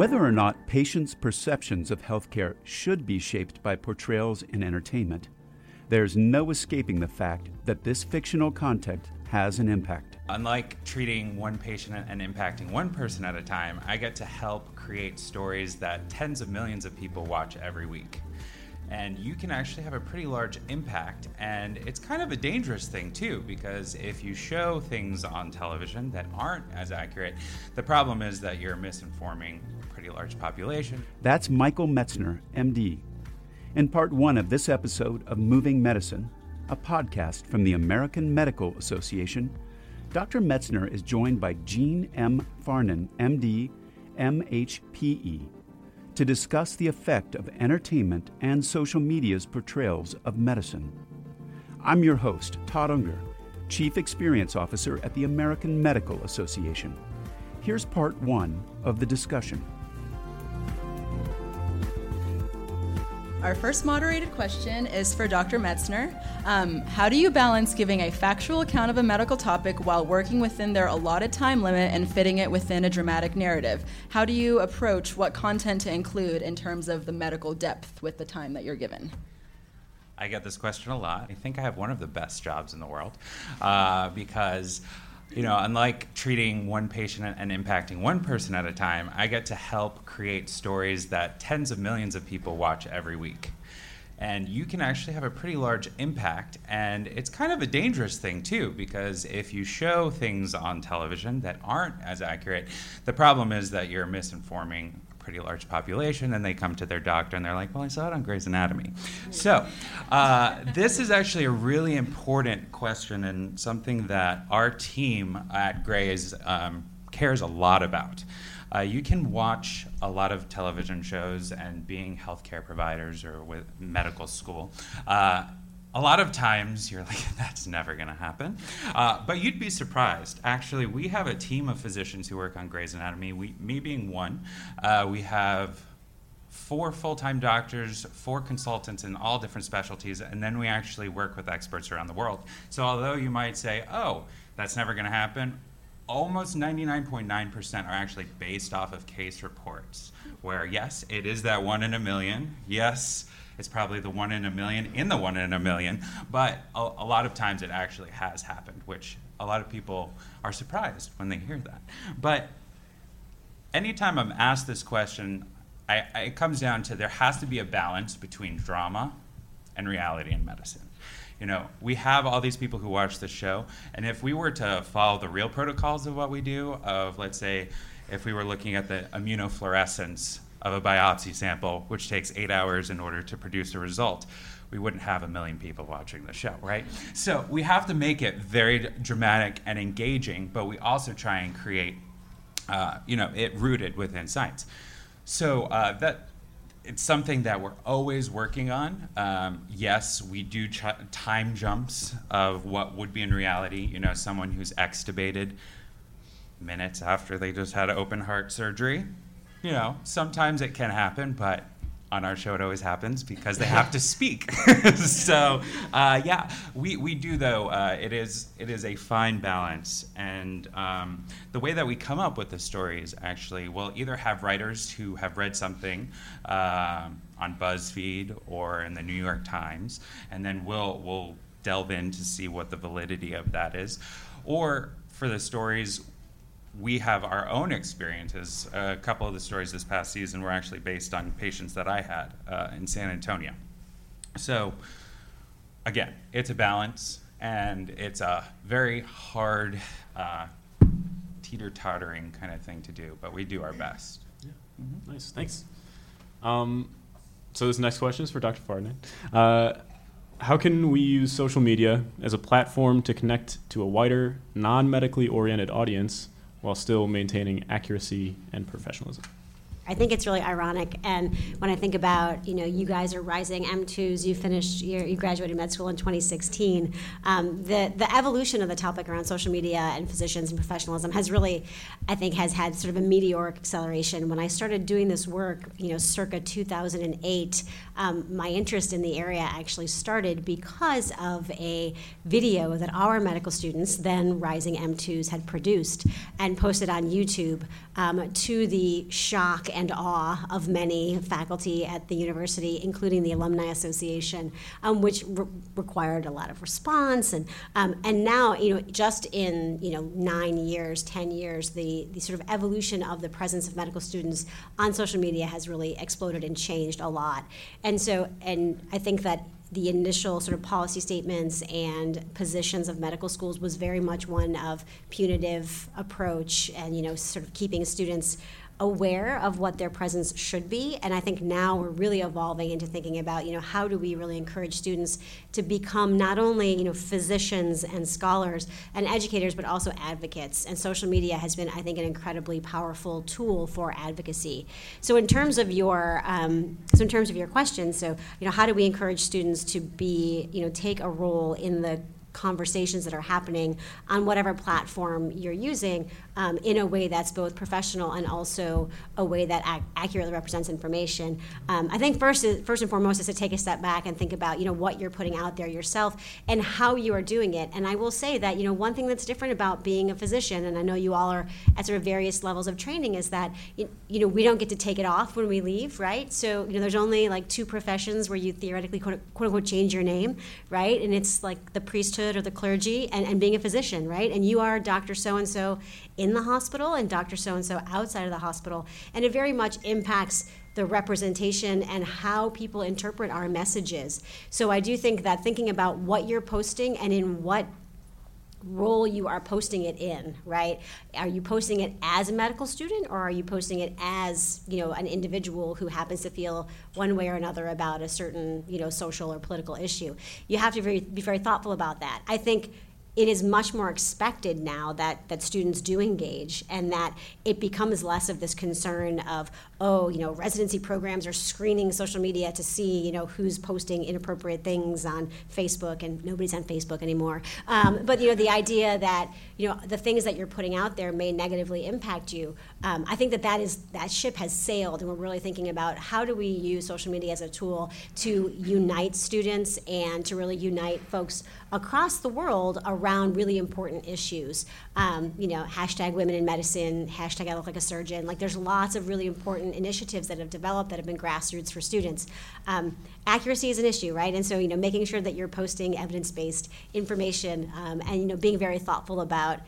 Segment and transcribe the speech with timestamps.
[0.00, 5.28] Whether or not patients' perceptions of healthcare should be shaped by portrayals in entertainment,
[5.90, 10.16] there's no escaping the fact that this fictional content has an impact.
[10.30, 14.74] Unlike treating one patient and impacting one person at a time, I get to help
[14.74, 18.22] create stories that tens of millions of people watch every week
[18.88, 21.28] and you can actually have a pretty large impact.
[21.38, 26.10] And it's kind of a dangerous thing, too, because if you show things on television
[26.10, 27.34] that aren't as accurate,
[27.76, 31.04] the problem is that you're misinforming a pretty large population.
[31.22, 32.98] That's Michael Metzner, MD.
[33.76, 36.28] In part one of this episode of Moving Medicine,
[36.68, 39.56] a podcast from the American Medical Association,
[40.12, 40.40] Dr.
[40.40, 42.44] Metzner is joined by Jean M.
[42.66, 43.70] Farnan, MD,
[44.18, 45.46] MHPE
[46.20, 50.92] to discuss the effect of entertainment and social media's portrayals of medicine.
[51.82, 53.18] I'm your host, Todd Unger,
[53.70, 56.94] Chief Experience Officer at the American Medical Association.
[57.62, 59.64] Here's part one of the discussion.
[63.42, 65.58] Our first moderated question is for Dr.
[65.58, 66.14] Metzner.
[66.44, 70.40] Um, how do you balance giving a factual account of a medical topic while working
[70.40, 73.82] within their allotted time limit and fitting it within a dramatic narrative?
[74.10, 78.18] How do you approach what content to include in terms of the medical depth with
[78.18, 79.10] the time that you're given?
[80.18, 81.28] I get this question a lot.
[81.30, 83.16] I think I have one of the best jobs in the world
[83.62, 84.82] uh, because
[85.34, 89.46] you know, unlike treating one patient and impacting one person at a time, I get
[89.46, 93.50] to help create stories that tens of millions of people watch every week.
[94.18, 96.58] And you can actually have a pretty large impact.
[96.68, 101.40] And it's kind of a dangerous thing, too, because if you show things on television
[101.40, 102.68] that aren't as accurate,
[103.06, 107.36] the problem is that you're misinforming pretty large population, and they come to their doctor
[107.36, 108.92] and they're like, "Well, I saw it on Grey's Anatomy."
[109.30, 109.64] So,
[110.10, 116.34] uh, this is actually a really important question and something that our team at Grey's
[116.44, 118.24] um, cares a lot about.
[118.74, 123.64] Uh, you can watch a lot of television shows and being healthcare providers or with
[123.80, 124.72] medical school.
[125.06, 125.44] Uh,
[125.94, 128.58] a lot of times you're like, that's never going to happen.
[128.94, 130.40] Uh, but you'd be surprised.
[130.44, 134.10] Actually, we have a team of physicians who work on Grey's Anatomy, we, me being
[134.10, 134.44] one.
[134.82, 135.80] Uh, we have
[136.48, 141.36] four full time doctors, four consultants in all different specialties, and then we actually work
[141.36, 142.40] with experts around the world.
[142.70, 144.24] So, although you might say, oh,
[144.56, 145.58] that's never going to happen,
[146.08, 150.12] almost 99.9% are actually based off of case reports,
[150.42, 152.56] where yes, it is that one in a million.
[152.66, 153.26] Yes,
[153.60, 156.00] it's probably the one in a million in the one in a million,
[156.30, 160.14] but a, a lot of times it actually has happened, which a lot of people
[160.42, 161.82] are surprised when they hear that.
[162.18, 162.48] But
[163.74, 165.44] anytime I'm asked this question,
[165.90, 169.12] I, I, it comes down to there has to be a balance between drama
[169.76, 170.88] and reality in medicine.
[171.38, 174.52] You know, we have all these people who watch the show, and if we were
[174.52, 177.68] to follow the real protocols of what we do, of let's say,
[178.10, 182.90] if we were looking at the immunofluorescence of a biopsy sample, which takes eight hours
[182.90, 184.26] in order to produce a result,
[184.70, 186.84] we wouldn't have a million people watching the show, right?
[187.14, 191.54] So we have to make it very dramatic and engaging, but we also try and
[191.54, 191.96] create,
[192.68, 194.66] uh, you know, it rooted within science.
[195.24, 196.28] So uh, that
[196.84, 199.08] it's something that we're always working on.
[199.16, 203.80] Um, yes, we do ch- time jumps of what would be in reality.
[203.80, 205.52] You know, someone who's extubated
[206.60, 209.04] minutes after they just had open heart surgery
[209.62, 211.64] you know, sometimes it can happen, but
[212.12, 214.50] on our show it always happens because they have to speak.
[214.96, 215.60] so
[215.92, 217.68] uh, yeah, we, we do though.
[217.68, 222.18] Uh, it is it is a fine balance, and um, the way that we come
[222.18, 226.10] up with the stories actually, we'll either have writers who have read something.
[226.44, 227.08] Uh,
[227.40, 230.00] on BuzzFeed or in the New York Times,
[230.30, 233.98] and then we'll we'll delve in to see what the validity of that is,
[234.44, 236.00] or for the stories
[236.78, 238.68] we have our own experiences.
[238.72, 242.00] A couple of the stories this past season were actually based on patients that I
[242.00, 243.52] had uh, in San Antonio.
[244.36, 244.72] So,
[245.84, 249.80] again, it's a balance and it's a very hard,
[250.14, 250.46] uh,
[251.42, 254.22] teeter tottering kind of thing to do, but we do our best.
[254.42, 254.50] Yeah.
[254.80, 255.12] Mm-hmm.
[255.12, 255.64] Nice, thanks.
[256.42, 256.88] Um,
[257.54, 258.62] so, this next question is for Dr.
[258.62, 258.94] Farnan.
[259.32, 259.72] Uh,
[260.38, 264.88] how can we use social media as a platform to connect to a wider, non
[264.88, 266.29] medically oriented audience
[266.60, 269.24] while still maintaining accuracy and professionalism.
[269.90, 270.94] I think it's really ironic.
[271.02, 275.16] And when I think about, you know, you guys are rising M2s, you finished, you
[275.16, 276.94] graduated med school in 2016.
[277.24, 281.28] Um, the the evolution of the topic around social media and physicians and professionalism has
[281.28, 281.64] really,
[282.08, 284.28] I think, has had sort of a meteoric acceleration.
[284.28, 287.64] When I started doing this work, you know, circa 2008,
[287.96, 291.94] um, my interest in the area actually started because of a
[292.24, 296.06] video that our medical students, then rising M2s, had produced
[296.38, 297.62] and posted on YouTube
[297.96, 303.64] um, to the shock and awe of many faculty at the university, including the Alumni
[303.64, 307.32] Association, um, which re- required a lot of response.
[307.32, 312.06] And um, and now, you know, just in you know nine years, ten years, the
[312.12, 314.44] the sort of evolution of the presence of medical students
[314.78, 317.44] on social media has really exploded and changed a lot.
[317.82, 322.98] And so, and I think that the initial sort of policy statements and positions of
[322.98, 327.84] medical schools was very much one of punitive approach and you know sort of keeping
[327.84, 328.38] students
[328.80, 330.98] aware of what their presence should be.
[331.02, 334.14] And I think now we're really evolving into thinking about, you know, how do we
[334.14, 335.18] really encourage students
[335.52, 340.64] to become not only, you know, physicians and scholars and educators, but also advocates.
[340.64, 344.66] And social media has been, I think, an incredibly powerful tool for advocacy.
[345.02, 348.50] So in terms of your, um, so in terms of your question, so you know,
[348.50, 352.00] how do we encourage students to be, you know, take a role in the
[352.32, 353.76] conversations that are happening
[354.08, 359.24] on whatever platform you're using um, in a way that's both professional and also a
[359.24, 361.38] way that ac- accurately represents information.
[361.68, 364.16] Um, I think first, is, first and foremost is to take a step back and
[364.16, 366.16] think about you know what you're putting out there yourself
[366.48, 367.70] and how you are doing it.
[367.74, 370.64] And I will say that you know one thing that's different about being a physician,
[370.64, 371.46] and I know you all are
[371.76, 374.68] at sort of various levels of training, is that you, you know we don't get
[374.68, 376.32] to take it off when we leave, right?
[376.32, 379.92] So you know there's only like two professions where you theoretically quote, quote unquote change
[379.92, 380.36] your name,
[380.68, 381.00] right?
[381.00, 384.30] And it's like the priesthood or the clergy and, and being a physician, right?
[384.30, 385.14] And you are Dr.
[385.14, 385.78] So and so
[386.16, 387.36] in the hospital and Dr.
[387.36, 388.86] So and so outside of the hospital.
[389.14, 394.22] And it very much impacts the representation and how people interpret our messages.
[394.50, 397.66] So I do think that thinking about what you're posting and in what
[398.64, 400.80] role you are posting it in, right?
[401.14, 404.78] Are you posting it as a medical student or are you posting it as, you
[404.78, 408.78] know, an individual who happens to feel one way or another about a certain, you
[408.78, 410.14] know, social or political issue?
[410.48, 412.22] You have to very, be very thoughtful about that.
[412.28, 412.72] I think
[413.16, 418.04] it is much more expected now that, that students do engage and that it becomes
[418.04, 422.62] less of this concern of oh you know residency programs are screening social media to
[422.62, 427.42] see you know who's posting inappropriate things on facebook and nobody's on facebook anymore.
[427.66, 429.30] Um, but you know the idea that
[429.60, 433.14] you know the things that you're putting out there may negatively impact you um, i
[433.14, 436.34] think that that is that ship has sailed and we're really thinking about how do
[436.34, 441.42] we use social media as a tool to unite students and to really unite folks
[441.72, 444.66] across the world around really important issues.
[444.96, 448.26] Um, you know, hashtag women in medicine, hashtag I look like a surgeon.
[448.26, 451.80] Like there's lots of really important initiatives that have developed that have been grassroots for
[451.80, 452.26] students.
[452.66, 454.34] Um, accuracy is an issue, right?
[454.34, 458.36] And so, you know, making sure that you're posting evidence-based information um, and, you know,
[458.36, 459.60] being very thoughtful about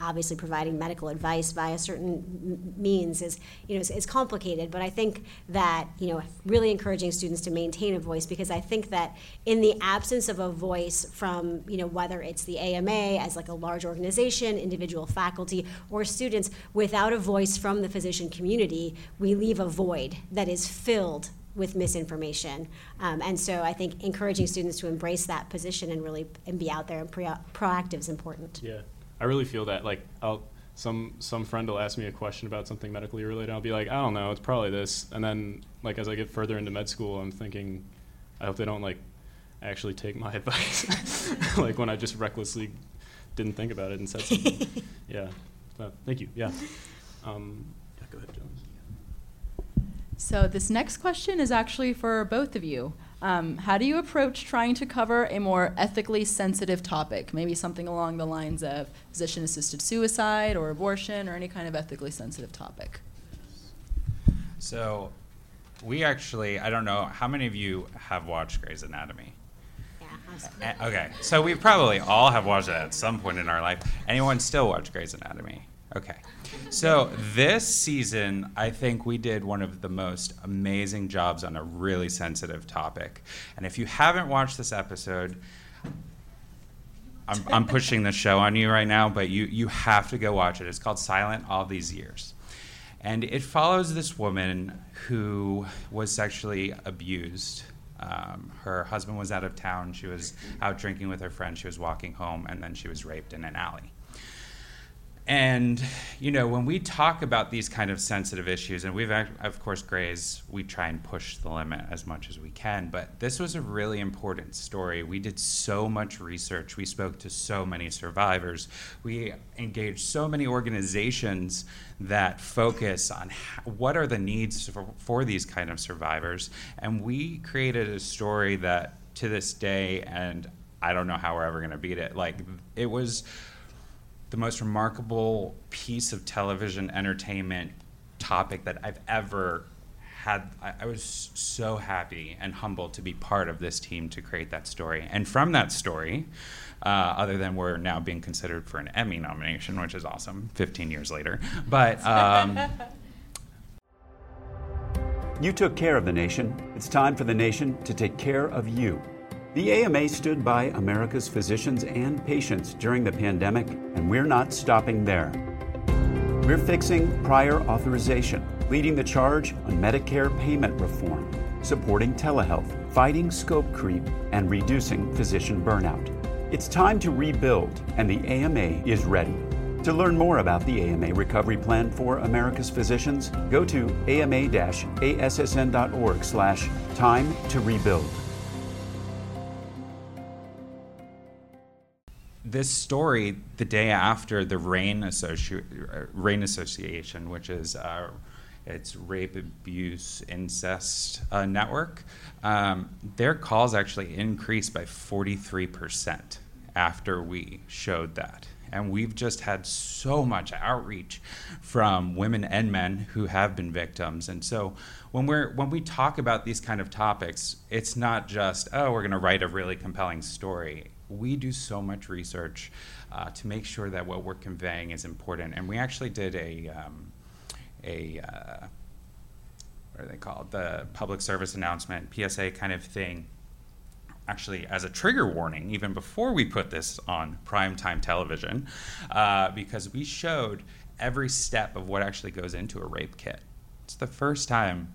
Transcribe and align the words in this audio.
obviously 0.00 0.36
providing 0.36 0.78
medical 0.78 1.08
advice 1.08 1.52
via 1.52 1.78
certain 1.78 2.74
means 2.76 3.22
is 3.22 3.38
you 3.66 3.74
know 3.74 3.80
is, 3.80 4.06
complicated 4.06 4.70
but 4.70 4.80
i 4.80 4.88
think 4.88 5.24
that 5.48 5.86
you 5.98 6.08
know 6.08 6.22
really 6.46 6.70
encouraging 6.70 7.10
students 7.10 7.40
to 7.40 7.50
maintain 7.50 7.94
a 7.94 7.98
voice 7.98 8.26
because 8.26 8.50
i 8.50 8.60
think 8.60 8.90
that 8.90 9.16
in 9.44 9.60
the 9.60 9.74
absence 9.80 10.28
of 10.28 10.38
a 10.38 10.50
voice 10.50 11.06
from 11.12 11.62
you 11.68 11.76
know 11.76 11.86
whether 11.86 12.22
it's 12.22 12.44
the 12.44 12.58
ama 12.58 13.18
as 13.18 13.36
like 13.36 13.48
a 13.48 13.54
large 13.54 13.84
organization 13.84 14.56
individual 14.56 15.06
faculty 15.06 15.66
or 15.90 16.04
students 16.04 16.50
without 16.72 17.12
a 17.12 17.18
voice 17.18 17.56
from 17.56 17.82
the 17.82 17.88
physician 17.88 18.30
community 18.30 18.94
we 19.18 19.34
leave 19.34 19.60
a 19.60 19.68
void 19.68 20.16
that 20.30 20.48
is 20.48 20.66
filled 20.66 21.30
with 21.58 21.74
misinformation. 21.74 22.68
Um, 23.00 23.20
and 23.20 23.38
so 23.38 23.62
I 23.62 23.72
think 23.74 24.02
encouraging 24.02 24.46
students 24.46 24.78
to 24.78 24.86
embrace 24.86 25.26
that 25.26 25.50
position 25.50 25.90
and 25.90 26.02
really 26.02 26.26
and 26.46 26.58
be 26.58 26.70
out 26.70 26.86
there 26.86 27.00
and 27.00 27.10
pre- 27.10 27.26
proactive 27.52 27.98
is 27.98 28.08
important. 28.08 28.60
Yeah. 28.62 28.80
I 29.20 29.24
really 29.24 29.44
feel 29.44 29.64
that 29.66 29.84
like 29.84 30.00
I'll 30.22 30.42
some 30.74 31.14
some 31.18 31.44
friend 31.44 31.68
will 31.68 31.80
ask 31.80 31.98
me 31.98 32.06
a 32.06 32.12
question 32.12 32.46
about 32.46 32.68
something 32.68 32.92
medically 32.92 33.24
related. 33.24 33.50
I'll 33.50 33.60
be 33.60 33.72
like, 33.72 33.88
I 33.88 33.94
don't 33.94 34.14
know, 34.14 34.30
it's 34.30 34.40
probably 34.40 34.70
this. 34.70 35.06
And 35.10 35.24
then 35.24 35.64
like 35.82 35.98
as 35.98 36.08
I 36.08 36.14
get 36.14 36.30
further 36.30 36.56
into 36.56 36.70
med 36.70 36.88
school, 36.88 37.20
I'm 37.20 37.32
thinking, 37.32 37.84
I 38.40 38.46
hope 38.46 38.56
they 38.56 38.64
don't 38.64 38.82
like 38.82 38.98
actually 39.60 39.94
take 39.94 40.14
my 40.14 40.32
advice. 40.34 41.58
like 41.58 41.78
when 41.78 41.88
I 41.88 41.96
just 41.96 42.16
recklessly 42.16 42.70
didn't 43.34 43.54
think 43.54 43.72
about 43.72 43.90
it 43.90 43.98
and 43.98 44.08
said 44.08 44.20
something. 44.20 44.68
yeah. 45.08 45.28
So, 45.76 45.92
thank 46.06 46.20
you. 46.20 46.28
Yeah. 46.34 46.50
Um, 47.24 47.64
yeah. 47.98 48.06
Go 48.10 48.18
ahead, 48.18 48.32
Jones. 48.34 48.60
So 50.16 50.48
this 50.48 50.70
next 50.70 50.98
question 50.98 51.40
is 51.40 51.52
actually 51.52 51.92
for 51.92 52.24
both 52.24 52.56
of 52.56 52.64
you. 52.64 52.92
Um, 53.20 53.56
how 53.58 53.78
do 53.78 53.84
you 53.84 53.98
approach 53.98 54.44
trying 54.44 54.74
to 54.76 54.86
cover 54.86 55.26
a 55.26 55.40
more 55.40 55.74
ethically 55.76 56.24
sensitive 56.24 56.82
topic? 56.82 57.34
Maybe 57.34 57.54
something 57.54 57.88
along 57.88 58.18
the 58.18 58.26
lines 58.26 58.62
of 58.62 58.88
physician 59.10 59.42
assisted 59.42 59.82
suicide 59.82 60.56
or 60.56 60.70
abortion 60.70 61.28
or 61.28 61.34
any 61.34 61.48
kind 61.48 61.66
of 61.66 61.74
ethically 61.74 62.12
sensitive 62.12 62.52
topic. 62.52 63.00
So, 64.60 65.10
we 65.82 66.04
actually, 66.04 66.58
I 66.58 66.70
don't 66.70 66.84
know, 66.84 67.04
how 67.04 67.28
many 67.28 67.46
of 67.46 67.54
you 67.54 67.86
have 67.96 68.26
watched 68.26 68.62
Grey's 68.62 68.82
Anatomy? 68.82 69.32
Yeah, 70.00 70.74
uh, 70.80 70.86
okay, 70.86 71.10
so 71.20 71.42
we 71.42 71.54
probably 71.54 71.98
all 71.98 72.30
have 72.30 72.44
watched 72.44 72.68
it 72.68 72.72
at 72.72 72.94
some 72.94 73.20
point 73.20 73.38
in 73.38 73.48
our 73.48 73.60
life. 73.60 73.80
Anyone 74.06 74.38
still 74.38 74.68
watch 74.68 74.92
Grey's 74.92 75.14
Anatomy? 75.14 75.62
Okay. 75.96 76.16
So 76.70 77.10
this 77.34 77.66
season, 77.66 78.52
I 78.56 78.70
think 78.70 79.06
we 79.06 79.18
did 79.18 79.42
one 79.42 79.62
of 79.62 79.80
the 79.80 79.88
most 79.88 80.34
amazing 80.44 81.08
jobs 81.08 81.44
on 81.44 81.56
a 81.56 81.62
really 81.62 82.08
sensitive 82.08 82.66
topic. 82.66 83.22
And 83.56 83.64
if 83.64 83.78
you 83.78 83.86
haven't 83.86 84.28
watched 84.28 84.58
this 84.58 84.72
episode, 84.72 85.40
I'm, 87.26 87.44
I'm 87.48 87.66
pushing 87.66 88.02
the 88.02 88.12
show 88.12 88.38
on 88.38 88.56
you 88.56 88.70
right 88.70 88.88
now, 88.88 89.08
but 89.08 89.28
you, 89.28 89.44
you 89.44 89.68
have 89.68 90.10
to 90.10 90.18
go 90.18 90.32
watch 90.32 90.60
it. 90.60 90.66
It's 90.66 90.78
called 90.78 90.98
Silent 90.98 91.44
All 91.48 91.64
These 91.64 91.92
Years. 91.94 92.34
And 93.00 93.24
it 93.24 93.42
follows 93.42 93.94
this 93.94 94.18
woman 94.18 94.80
who 95.06 95.66
was 95.90 96.10
sexually 96.10 96.74
abused. 96.84 97.62
Um, 98.00 98.50
her 98.62 98.84
husband 98.84 99.18
was 99.18 99.30
out 99.30 99.44
of 99.44 99.54
town. 99.56 99.92
She 99.92 100.06
was 100.06 100.34
out 100.60 100.78
drinking 100.78 101.08
with 101.08 101.20
her 101.20 101.30
friend. 101.30 101.56
She 101.56 101.66
was 101.66 101.78
walking 101.78 102.12
home, 102.14 102.46
and 102.48 102.62
then 102.62 102.74
she 102.74 102.88
was 102.88 103.04
raped 103.04 103.32
in 103.32 103.44
an 103.44 103.56
alley. 103.56 103.92
And 105.28 105.84
you 106.20 106.30
know, 106.30 106.48
when 106.48 106.64
we 106.64 106.78
talk 106.78 107.20
about 107.20 107.50
these 107.50 107.68
kind 107.68 107.90
of 107.90 108.00
sensitive 108.00 108.48
issues, 108.48 108.84
and 108.84 108.94
we've 108.94 109.10
of 109.10 109.62
course 109.62 109.82
Grey's, 109.82 110.42
we 110.48 110.62
try 110.62 110.88
and 110.88 111.02
push 111.04 111.36
the 111.36 111.50
limit 111.50 111.84
as 111.90 112.06
much 112.06 112.30
as 112.30 112.38
we 112.38 112.48
can. 112.50 112.88
But 112.88 113.20
this 113.20 113.38
was 113.38 113.54
a 113.54 113.60
really 113.60 114.00
important 114.00 114.54
story. 114.54 115.02
We 115.02 115.18
did 115.18 115.38
so 115.38 115.86
much 115.86 116.18
research. 116.18 116.78
We 116.78 116.86
spoke 116.86 117.18
to 117.18 117.30
so 117.30 117.66
many 117.66 117.90
survivors. 117.90 118.68
We 119.02 119.34
engaged 119.58 120.00
so 120.00 120.26
many 120.26 120.46
organizations 120.46 121.66
that 122.00 122.40
focus 122.40 123.10
on 123.10 123.30
what 123.64 123.98
are 123.98 124.06
the 124.06 124.18
needs 124.18 124.66
for, 124.66 124.86
for 124.96 125.26
these 125.26 125.44
kind 125.44 125.68
of 125.68 125.78
survivors. 125.78 126.48
And 126.78 127.02
we 127.02 127.38
created 127.38 127.90
a 127.90 128.00
story 128.00 128.56
that 128.56 128.94
to 129.16 129.28
this 129.28 129.52
day, 129.52 130.02
and 130.04 130.50
I 130.80 130.94
don't 130.94 131.06
know 131.06 131.16
how 131.16 131.34
we're 131.34 131.44
ever 131.44 131.58
going 131.58 131.72
to 131.72 131.76
beat 131.76 131.98
it. 131.98 132.16
Like 132.16 132.36
it 132.76 132.86
was 132.86 133.24
the 134.30 134.36
most 134.36 134.60
remarkable 134.60 135.54
piece 135.70 136.12
of 136.12 136.24
television 136.24 136.90
entertainment 136.90 137.72
topic 138.18 138.64
that 138.64 138.78
I've 138.82 139.00
ever 139.08 139.64
had. 140.22 140.50
I, 140.62 140.74
I 140.80 140.86
was 140.86 141.30
so 141.34 141.76
happy 141.76 142.36
and 142.40 142.54
humbled 142.54 142.94
to 142.94 143.02
be 143.02 143.14
part 143.14 143.48
of 143.48 143.58
this 143.58 143.80
team 143.80 144.08
to 144.10 144.22
create 144.22 144.50
that 144.50 144.66
story. 144.66 145.06
And 145.10 145.26
from 145.26 145.52
that 145.52 145.72
story, 145.72 146.26
uh, 146.84 146.88
other 146.88 147.38
than 147.38 147.56
we're 147.56 147.76
now 147.76 148.00
being 148.00 148.20
considered 148.20 148.68
for 148.68 148.78
an 148.78 148.88
Emmy 148.88 149.18
nomination, 149.18 149.80
which 149.80 149.94
is 149.94 150.04
awesome 150.04 150.50
15 150.54 150.90
years 150.90 151.10
later. 151.10 151.40
But 151.68 152.04
um, 152.06 152.58
You 155.40 155.52
took 155.52 155.76
care 155.76 155.96
of 155.96 156.04
the 156.04 156.12
nation. 156.12 156.52
It's 156.74 156.88
time 156.88 157.14
for 157.14 157.22
the 157.22 157.34
nation 157.34 157.80
to 157.84 157.94
take 157.94 158.18
care 158.18 158.46
of 158.46 158.66
you. 158.66 159.00
The 159.58 159.72
AMA 159.72 160.08
stood 160.08 160.44
by 160.44 160.66
America's 160.76 161.26
physicians 161.26 161.82
and 161.82 162.24
patients 162.24 162.74
during 162.74 163.02
the 163.02 163.10
pandemic, 163.10 163.68
and 163.96 164.08
we're 164.08 164.22
not 164.22 164.52
stopping 164.52 165.04
there. 165.04 165.32
We're 166.44 166.58
fixing 166.58 167.20
prior 167.24 167.60
authorization, 167.62 168.46
leading 168.70 168.94
the 168.94 169.02
charge 169.02 169.54
on 169.66 169.72
Medicare 169.72 170.30
payment 170.38 170.80
reform, 170.80 171.28
supporting 171.62 172.14
telehealth, 172.14 172.70
fighting 172.92 173.32
scope 173.32 173.72
creep, 173.72 174.04
and 174.30 174.48
reducing 174.48 175.12
physician 175.16 175.60
burnout. 175.60 176.08
It's 176.52 176.68
time 176.68 177.00
to 177.00 177.10
rebuild, 177.10 177.80
and 177.96 178.08
the 178.08 178.24
AMA 178.28 178.84
is 178.86 179.04
ready. 179.04 179.34
To 179.82 179.92
learn 179.92 180.16
more 180.16 180.38
about 180.38 180.64
the 180.66 180.82
AMA 180.82 181.14
Recovery 181.14 181.56
Plan 181.56 181.90
for 181.90 182.18
America's 182.18 182.70
Physicians, 182.70 183.32
go 183.50 183.64
to 183.64 183.88
ama-assn.org 184.06 184.62
slash 186.22 186.68
time 186.94 187.34
to 187.48 187.58
rebuild. 187.58 188.08
This 192.50 192.70
story, 192.70 193.36
the 193.58 193.66
day 193.66 193.90
after 193.90 194.42
the 194.42 194.56
RAINN, 194.56 195.02
Associ- 195.02 195.62
uh, 195.94 196.06
RAINN 196.14 196.42
Association, 196.42 197.28
which 197.28 197.50
is 197.50 197.76
uh, 197.76 198.08
it's 198.64 198.96
rape, 198.96 199.36
abuse, 199.36 200.22
incest 200.28 201.20
uh, 201.30 201.44
network, 201.44 202.04
um, 202.42 202.88
their 203.16 203.34
calls 203.34 203.74
actually 203.74 204.16
increased 204.16 204.72
by 204.72 204.84
43% 204.84 206.38
after 206.74 207.22
we 207.22 207.60
showed 207.66 208.14
that. 208.14 208.48
And 208.72 208.90
we've 208.90 209.14
just 209.14 209.42
had 209.42 209.66
so 209.66 210.24
much 210.24 210.50
outreach 210.54 211.20
from 211.60 212.16
women 212.16 212.44
and 212.44 212.72
men 212.72 213.08
who 213.12 213.26
have 213.26 213.56
been 213.56 213.72
victims. 213.72 214.26
And 214.26 214.42
so 214.42 214.74
when 215.10 215.26
we're 215.26 215.52
when 215.54 215.68
we 215.68 215.82
talk 215.82 216.16
about 216.16 216.46
these 216.46 216.60
kind 216.60 216.80
of 216.80 216.88
topics, 216.88 217.56
it's 217.68 217.94
not 217.94 218.26
just, 218.26 218.68
oh, 218.72 218.90
we're 218.92 219.02
gonna 219.02 219.18
write 219.18 219.42
a 219.42 219.48
really 219.48 219.76
compelling 219.76 220.22
story 220.22 220.92
we 221.08 221.36
do 221.36 221.52
so 221.52 221.80
much 221.80 222.08
research 222.08 222.70
uh, 223.10 223.30
to 223.30 223.46
make 223.46 223.64
sure 223.64 223.90
that 223.90 224.06
what 224.06 224.24
we're 224.24 224.34
conveying 224.34 224.90
is 224.90 225.04
important. 225.04 225.54
And 225.56 225.68
we 225.68 225.78
actually 225.78 226.10
did 226.10 226.34
a, 226.34 226.68
um, 226.68 227.12
a 227.84 228.20
uh, 228.20 228.66
what 229.94 230.04
are 230.04 230.08
they 230.08 230.16
called? 230.16 230.50
The 230.50 230.86
public 230.92 231.20
service 231.20 231.54
announcement, 231.54 232.14
PSA 232.14 232.52
kind 232.52 232.72
of 232.72 232.82
thing, 232.82 233.26
actually 234.28 234.66
as 234.66 234.84
a 234.84 234.90
trigger 234.90 235.26
warning, 235.26 235.70
even 235.70 235.94
before 235.94 236.32
we 236.32 236.44
put 236.44 236.70
this 236.70 237.00
on 237.08 237.38
primetime 237.46 238.00
television, 238.00 238.66
uh, 239.10 239.50
because 239.50 239.92
we 239.92 240.04
showed 240.04 240.62
every 241.00 241.28
step 241.28 241.74
of 241.76 241.88
what 241.88 242.02
actually 242.02 242.30
goes 242.30 242.54
into 242.54 242.78
a 242.78 242.86
rape 242.86 243.16
kit. 243.16 243.40
It's 243.84 243.94
the 243.94 244.06
first 244.06 244.48
time 244.48 244.92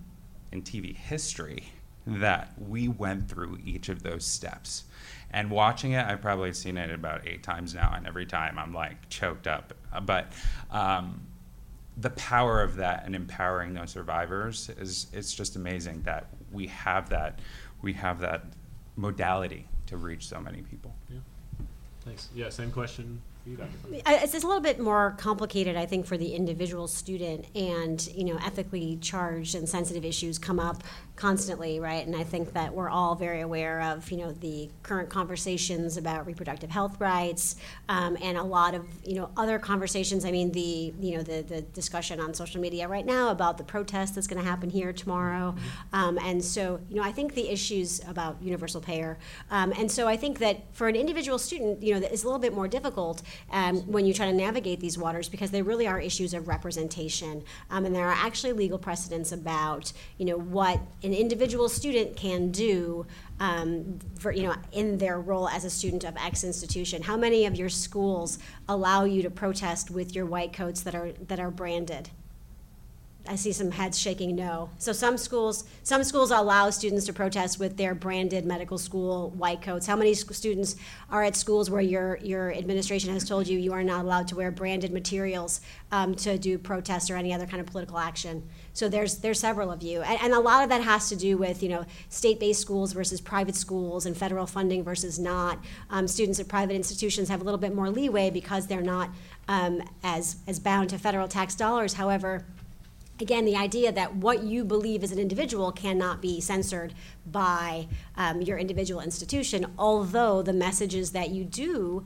in 0.51 0.61
TV 0.61 0.95
history 0.95 1.65
that 2.05 2.53
we 2.57 2.87
went 2.87 3.29
through 3.29 3.59
each 3.65 3.89
of 3.89 4.03
those 4.03 4.25
steps. 4.25 4.83
And 5.31 5.49
watching 5.49 5.93
it, 5.93 6.05
I've 6.05 6.21
probably 6.21 6.53
seen 6.53 6.77
it 6.77 6.91
about 6.91 7.27
eight 7.27 7.43
times 7.43 7.73
now, 7.73 7.93
and 7.95 8.05
every 8.05 8.25
time 8.25 8.59
I'm 8.59 8.73
like 8.73 9.09
choked 9.09 9.47
up. 9.47 9.73
But 10.03 10.31
um, 10.69 11.21
the 11.97 12.11
power 12.11 12.61
of 12.61 12.75
that 12.75 13.03
and 13.05 13.15
empowering 13.15 13.73
those 13.73 13.91
survivors 13.91 14.69
is 14.79 15.07
it's 15.13 15.33
just 15.33 15.55
amazing 15.55 16.03
that 16.03 16.27
we 16.51 16.67
have 16.67 17.09
that 17.09 17.39
we 17.81 17.93
have 17.93 18.19
that 18.19 18.45
modality 18.95 19.67
to 19.87 19.97
reach 19.97 20.27
so 20.27 20.39
many 20.39 20.61
people. 20.61 20.93
Yeah. 21.09 21.17
Thanks. 22.05 22.29
Yeah, 22.35 22.49
same 22.49 22.71
question 22.71 23.21
it's 23.45 24.33
a 24.33 24.47
little 24.47 24.61
bit 24.61 24.79
more 24.79 25.15
complicated, 25.17 25.75
I 25.75 25.85
think, 25.85 26.05
for 26.05 26.17
the 26.17 26.33
individual 26.33 26.87
student, 26.87 27.45
and 27.55 28.05
you 28.07 28.23
know, 28.23 28.37
ethically 28.37 28.97
charged 29.01 29.55
and 29.55 29.67
sensitive 29.67 30.05
issues 30.05 30.39
come 30.39 30.59
up 30.59 30.83
constantly, 31.15 31.79
right? 31.79 32.05
And 32.07 32.15
I 32.15 32.23
think 32.23 32.53
that 32.53 32.73
we're 32.73 32.89
all 32.89 33.15
very 33.15 33.41
aware 33.41 33.81
of, 33.81 34.09
you 34.09 34.17
know, 34.17 34.31
the 34.31 34.69
current 34.81 35.09
conversations 35.09 35.97
about 35.97 36.25
reproductive 36.25 36.69
health 36.69 36.99
rights, 36.99 37.57
um, 37.89 38.17
and 38.21 38.37
a 38.37 38.43
lot 38.43 38.73
of, 38.73 38.85
you 39.05 39.15
know, 39.15 39.29
other 39.35 39.59
conversations. 39.59 40.25
I 40.25 40.31
mean, 40.31 40.51
the, 40.51 40.93
you 40.99 41.17
know, 41.17 41.23
the 41.23 41.41
the 41.41 41.61
discussion 41.61 42.19
on 42.21 42.33
social 42.33 42.61
media 42.61 42.87
right 42.87 43.05
now 43.05 43.29
about 43.29 43.57
the 43.57 43.63
protest 43.63 44.15
that's 44.15 44.27
going 44.27 44.41
to 44.41 44.49
happen 44.49 44.69
here 44.69 44.93
tomorrow, 44.93 45.51
mm-hmm. 45.51 45.95
um, 45.95 46.17
and 46.19 46.43
so, 46.43 46.79
you 46.89 46.95
know, 46.95 47.03
I 47.03 47.11
think 47.11 47.33
the 47.33 47.49
issues 47.49 48.01
about 48.07 48.41
universal 48.41 48.79
payer, 48.79 49.17
um, 49.51 49.73
and 49.77 49.91
so 49.91 50.07
I 50.07 50.15
think 50.15 50.39
that 50.39 50.63
for 50.71 50.87
an 50.87 50.95
individual 50.95 51.37
student, 51.37 51.83
you 51.83 51.93
know, 51.93 52.07
it's 52.07 52.23
a 52.23 52.25
little 52.25 52.39
bit 52.39 52.53
more 52.53 52.69
difficult 52.69 53.21
um, 53.51 53.77
when 53.81 54.05
you 54.05 54.13
try 54.13 54.25
to 54.25 54.33
navigate 54.33 54.79
these 54.79 54.97
waters 54.97 55.29
because 55.29 55.51
they 55.51 55.61
really 55.61 55.87
are 55.87 55.99
issues 55.99 56.33
of 56.33 56.47
representation. 56.47 57.43
Um, 57.69 57.85
and 57.85 57.95
there 57.95 58.07
are 58.07 58.13
actually 58.13 58.53
legal 58.53 58.77
precedents 58.77 59.31
about, 59.31 59.93
you 60.17 60.25
know, 60.25 60.37
what 60.37 60.79
an 61.03 61.13
individual 61.13 61.69
student 61.69 62.15
can 62.15 62.51
do 62.51 63.05
um, 63.39 63.99
for, 64.19 64.31
you 64.31 64.43
know, 64.43 64.55
in 64.71 64.97
their 64.97 65.19
role 65.19 65.49
as 65.49 65.65
a 65.65 65.69
student 65.69 66.03
of 66.03 66.15
X 66.17 66.43
institution. 66.43 67.01
How 67.03 67.17
many 67.17 67.45
of 67.45 67.55
your 67.55 67.69
schools 67.69 68.39
allow 68.69 69.03
you 69.03 69.21
to 69.23 69.29
protest 69.29 69.91
with 69.91 70.15
your 70.15 70.25
white 70.25 70.53
coats 70.53 70.81
that 70.81 70.95
are, 70.95 71.11
that 71.27 71.39
are 71.39 71.51
branded? 71.51 72.09
I 73.25 73.35
see 73.35 73.53
some 73.53 73.71
heads 73.71 73.97
shaking 73.97 74.35
no. 74.35 74.69
So 74.79 74.91
some 74.91 75.17
schools, 75.17 75.63
some 75.83 76.03
schools 76.03 76.29
allow 76.29 76.69
students 76.71 77.05
to 77.05 77.13
protest 77.13 77.57
with 77.57 77.77
their 77.77 77.95
branded 77.95 78.45
medical 78.45 78.77
school 78.77 79.29
white 79.29 79.61
coats. 79.61 79.87
How 79.87 79.95
many 79.95 80.13
students 80.13 80.75
are 81.09 81.23
at 81.23 81.37
schools 81.37 81.69
where 81.69 81.81
your 81.81 82.17
your 82.17 82.53
administration 82.53 83.13
has 83.13 83.23
told 83.23 83.47
you 83.47 83.57
you 83.57 83.71
are 83.71 83.83
not 83.83 84.03
allowed 84.03 84.27
to 84.29 84.35
wear 84.35 84.51
branded 84.51 84.91
materials 84.91 85.61
um, 85.93 86.15
to 86.15 86.37
do 86.37 86.57
protests 86.57 87.09
or 87.09 87.15
any 87.15 87.33
other 87.33 87.45
kind 87.45 87.61
of 87.61 87.67
political 87.67 87.97
action? 87.97 88.43
So 88.73 88.89
there's 88.89 89.19
there's 89.19 89.39
several 89.39 89.71
of 89.71 89.81
you, 89.81 90.01
and, 90.01 90.19
and 90.21 90.33
a 90.33 90.39
lot 90.39 90.63
of 90.63 90.69
that 90.69 90.83
has 90.83 91.07
to 91.07 91.15
do 91.15 91.37
with 91.37 91.63
you 91.63 91.69
know 91.69 91.85
state-based 92.09 92.59
schools 92.59 92.91
versus 92.91 93.21
private 93.21 93.55
schools 93.55 94.05
and 94.05 94.17
federal 94.17 94.45
funding 94.45 94.83
versus 94.83 95.17
not. 95.17 95.63
Um, 95.89 96.09
students 96.09 96.41
at 96.41 96.49
private 96.49 96.73
institutions 96.73 97.29
have 97.29 97.39
a 97.39 97.45
little 97.45 97.59
bit 97.59 97.73
more 97.73 97.89
leeway 97.89 98.31
because 98.31 98.67
they're 98.67 98.81
not 98.81 99.11
um, 99.47 99.81
as 100.03 100.37
as 100.45 100.59
bound 100.59 100.89
to 100.89 100.97
federal 100.97 101.29
tax 101.29 101.55
dollars. 101.55 101.93
However 101.93 102.45
again, 103.19 103.45
the 103.45 103.55
idea 103.55 103.91
that 103.91 104.15
what 104.15 104.43
you 104.43 104.63
believe 104.63 105.03
as 105.03 105.11
an 105.11 105.19
individual 105.19 105.71
cannot 105.71 106.21
be 106.21 106.41
censored 106.41 106.93
by 107.25 107.87
um, 108.15 108.41
your 108.41 108.57
individual 108.57 109.01
institution, 109.01 109.65
although 109.77 110.41
the 110.41 110.53
messages 110.53 111.11
that 111.11 111.29
you 111.29 111.43
do 111.43 112.05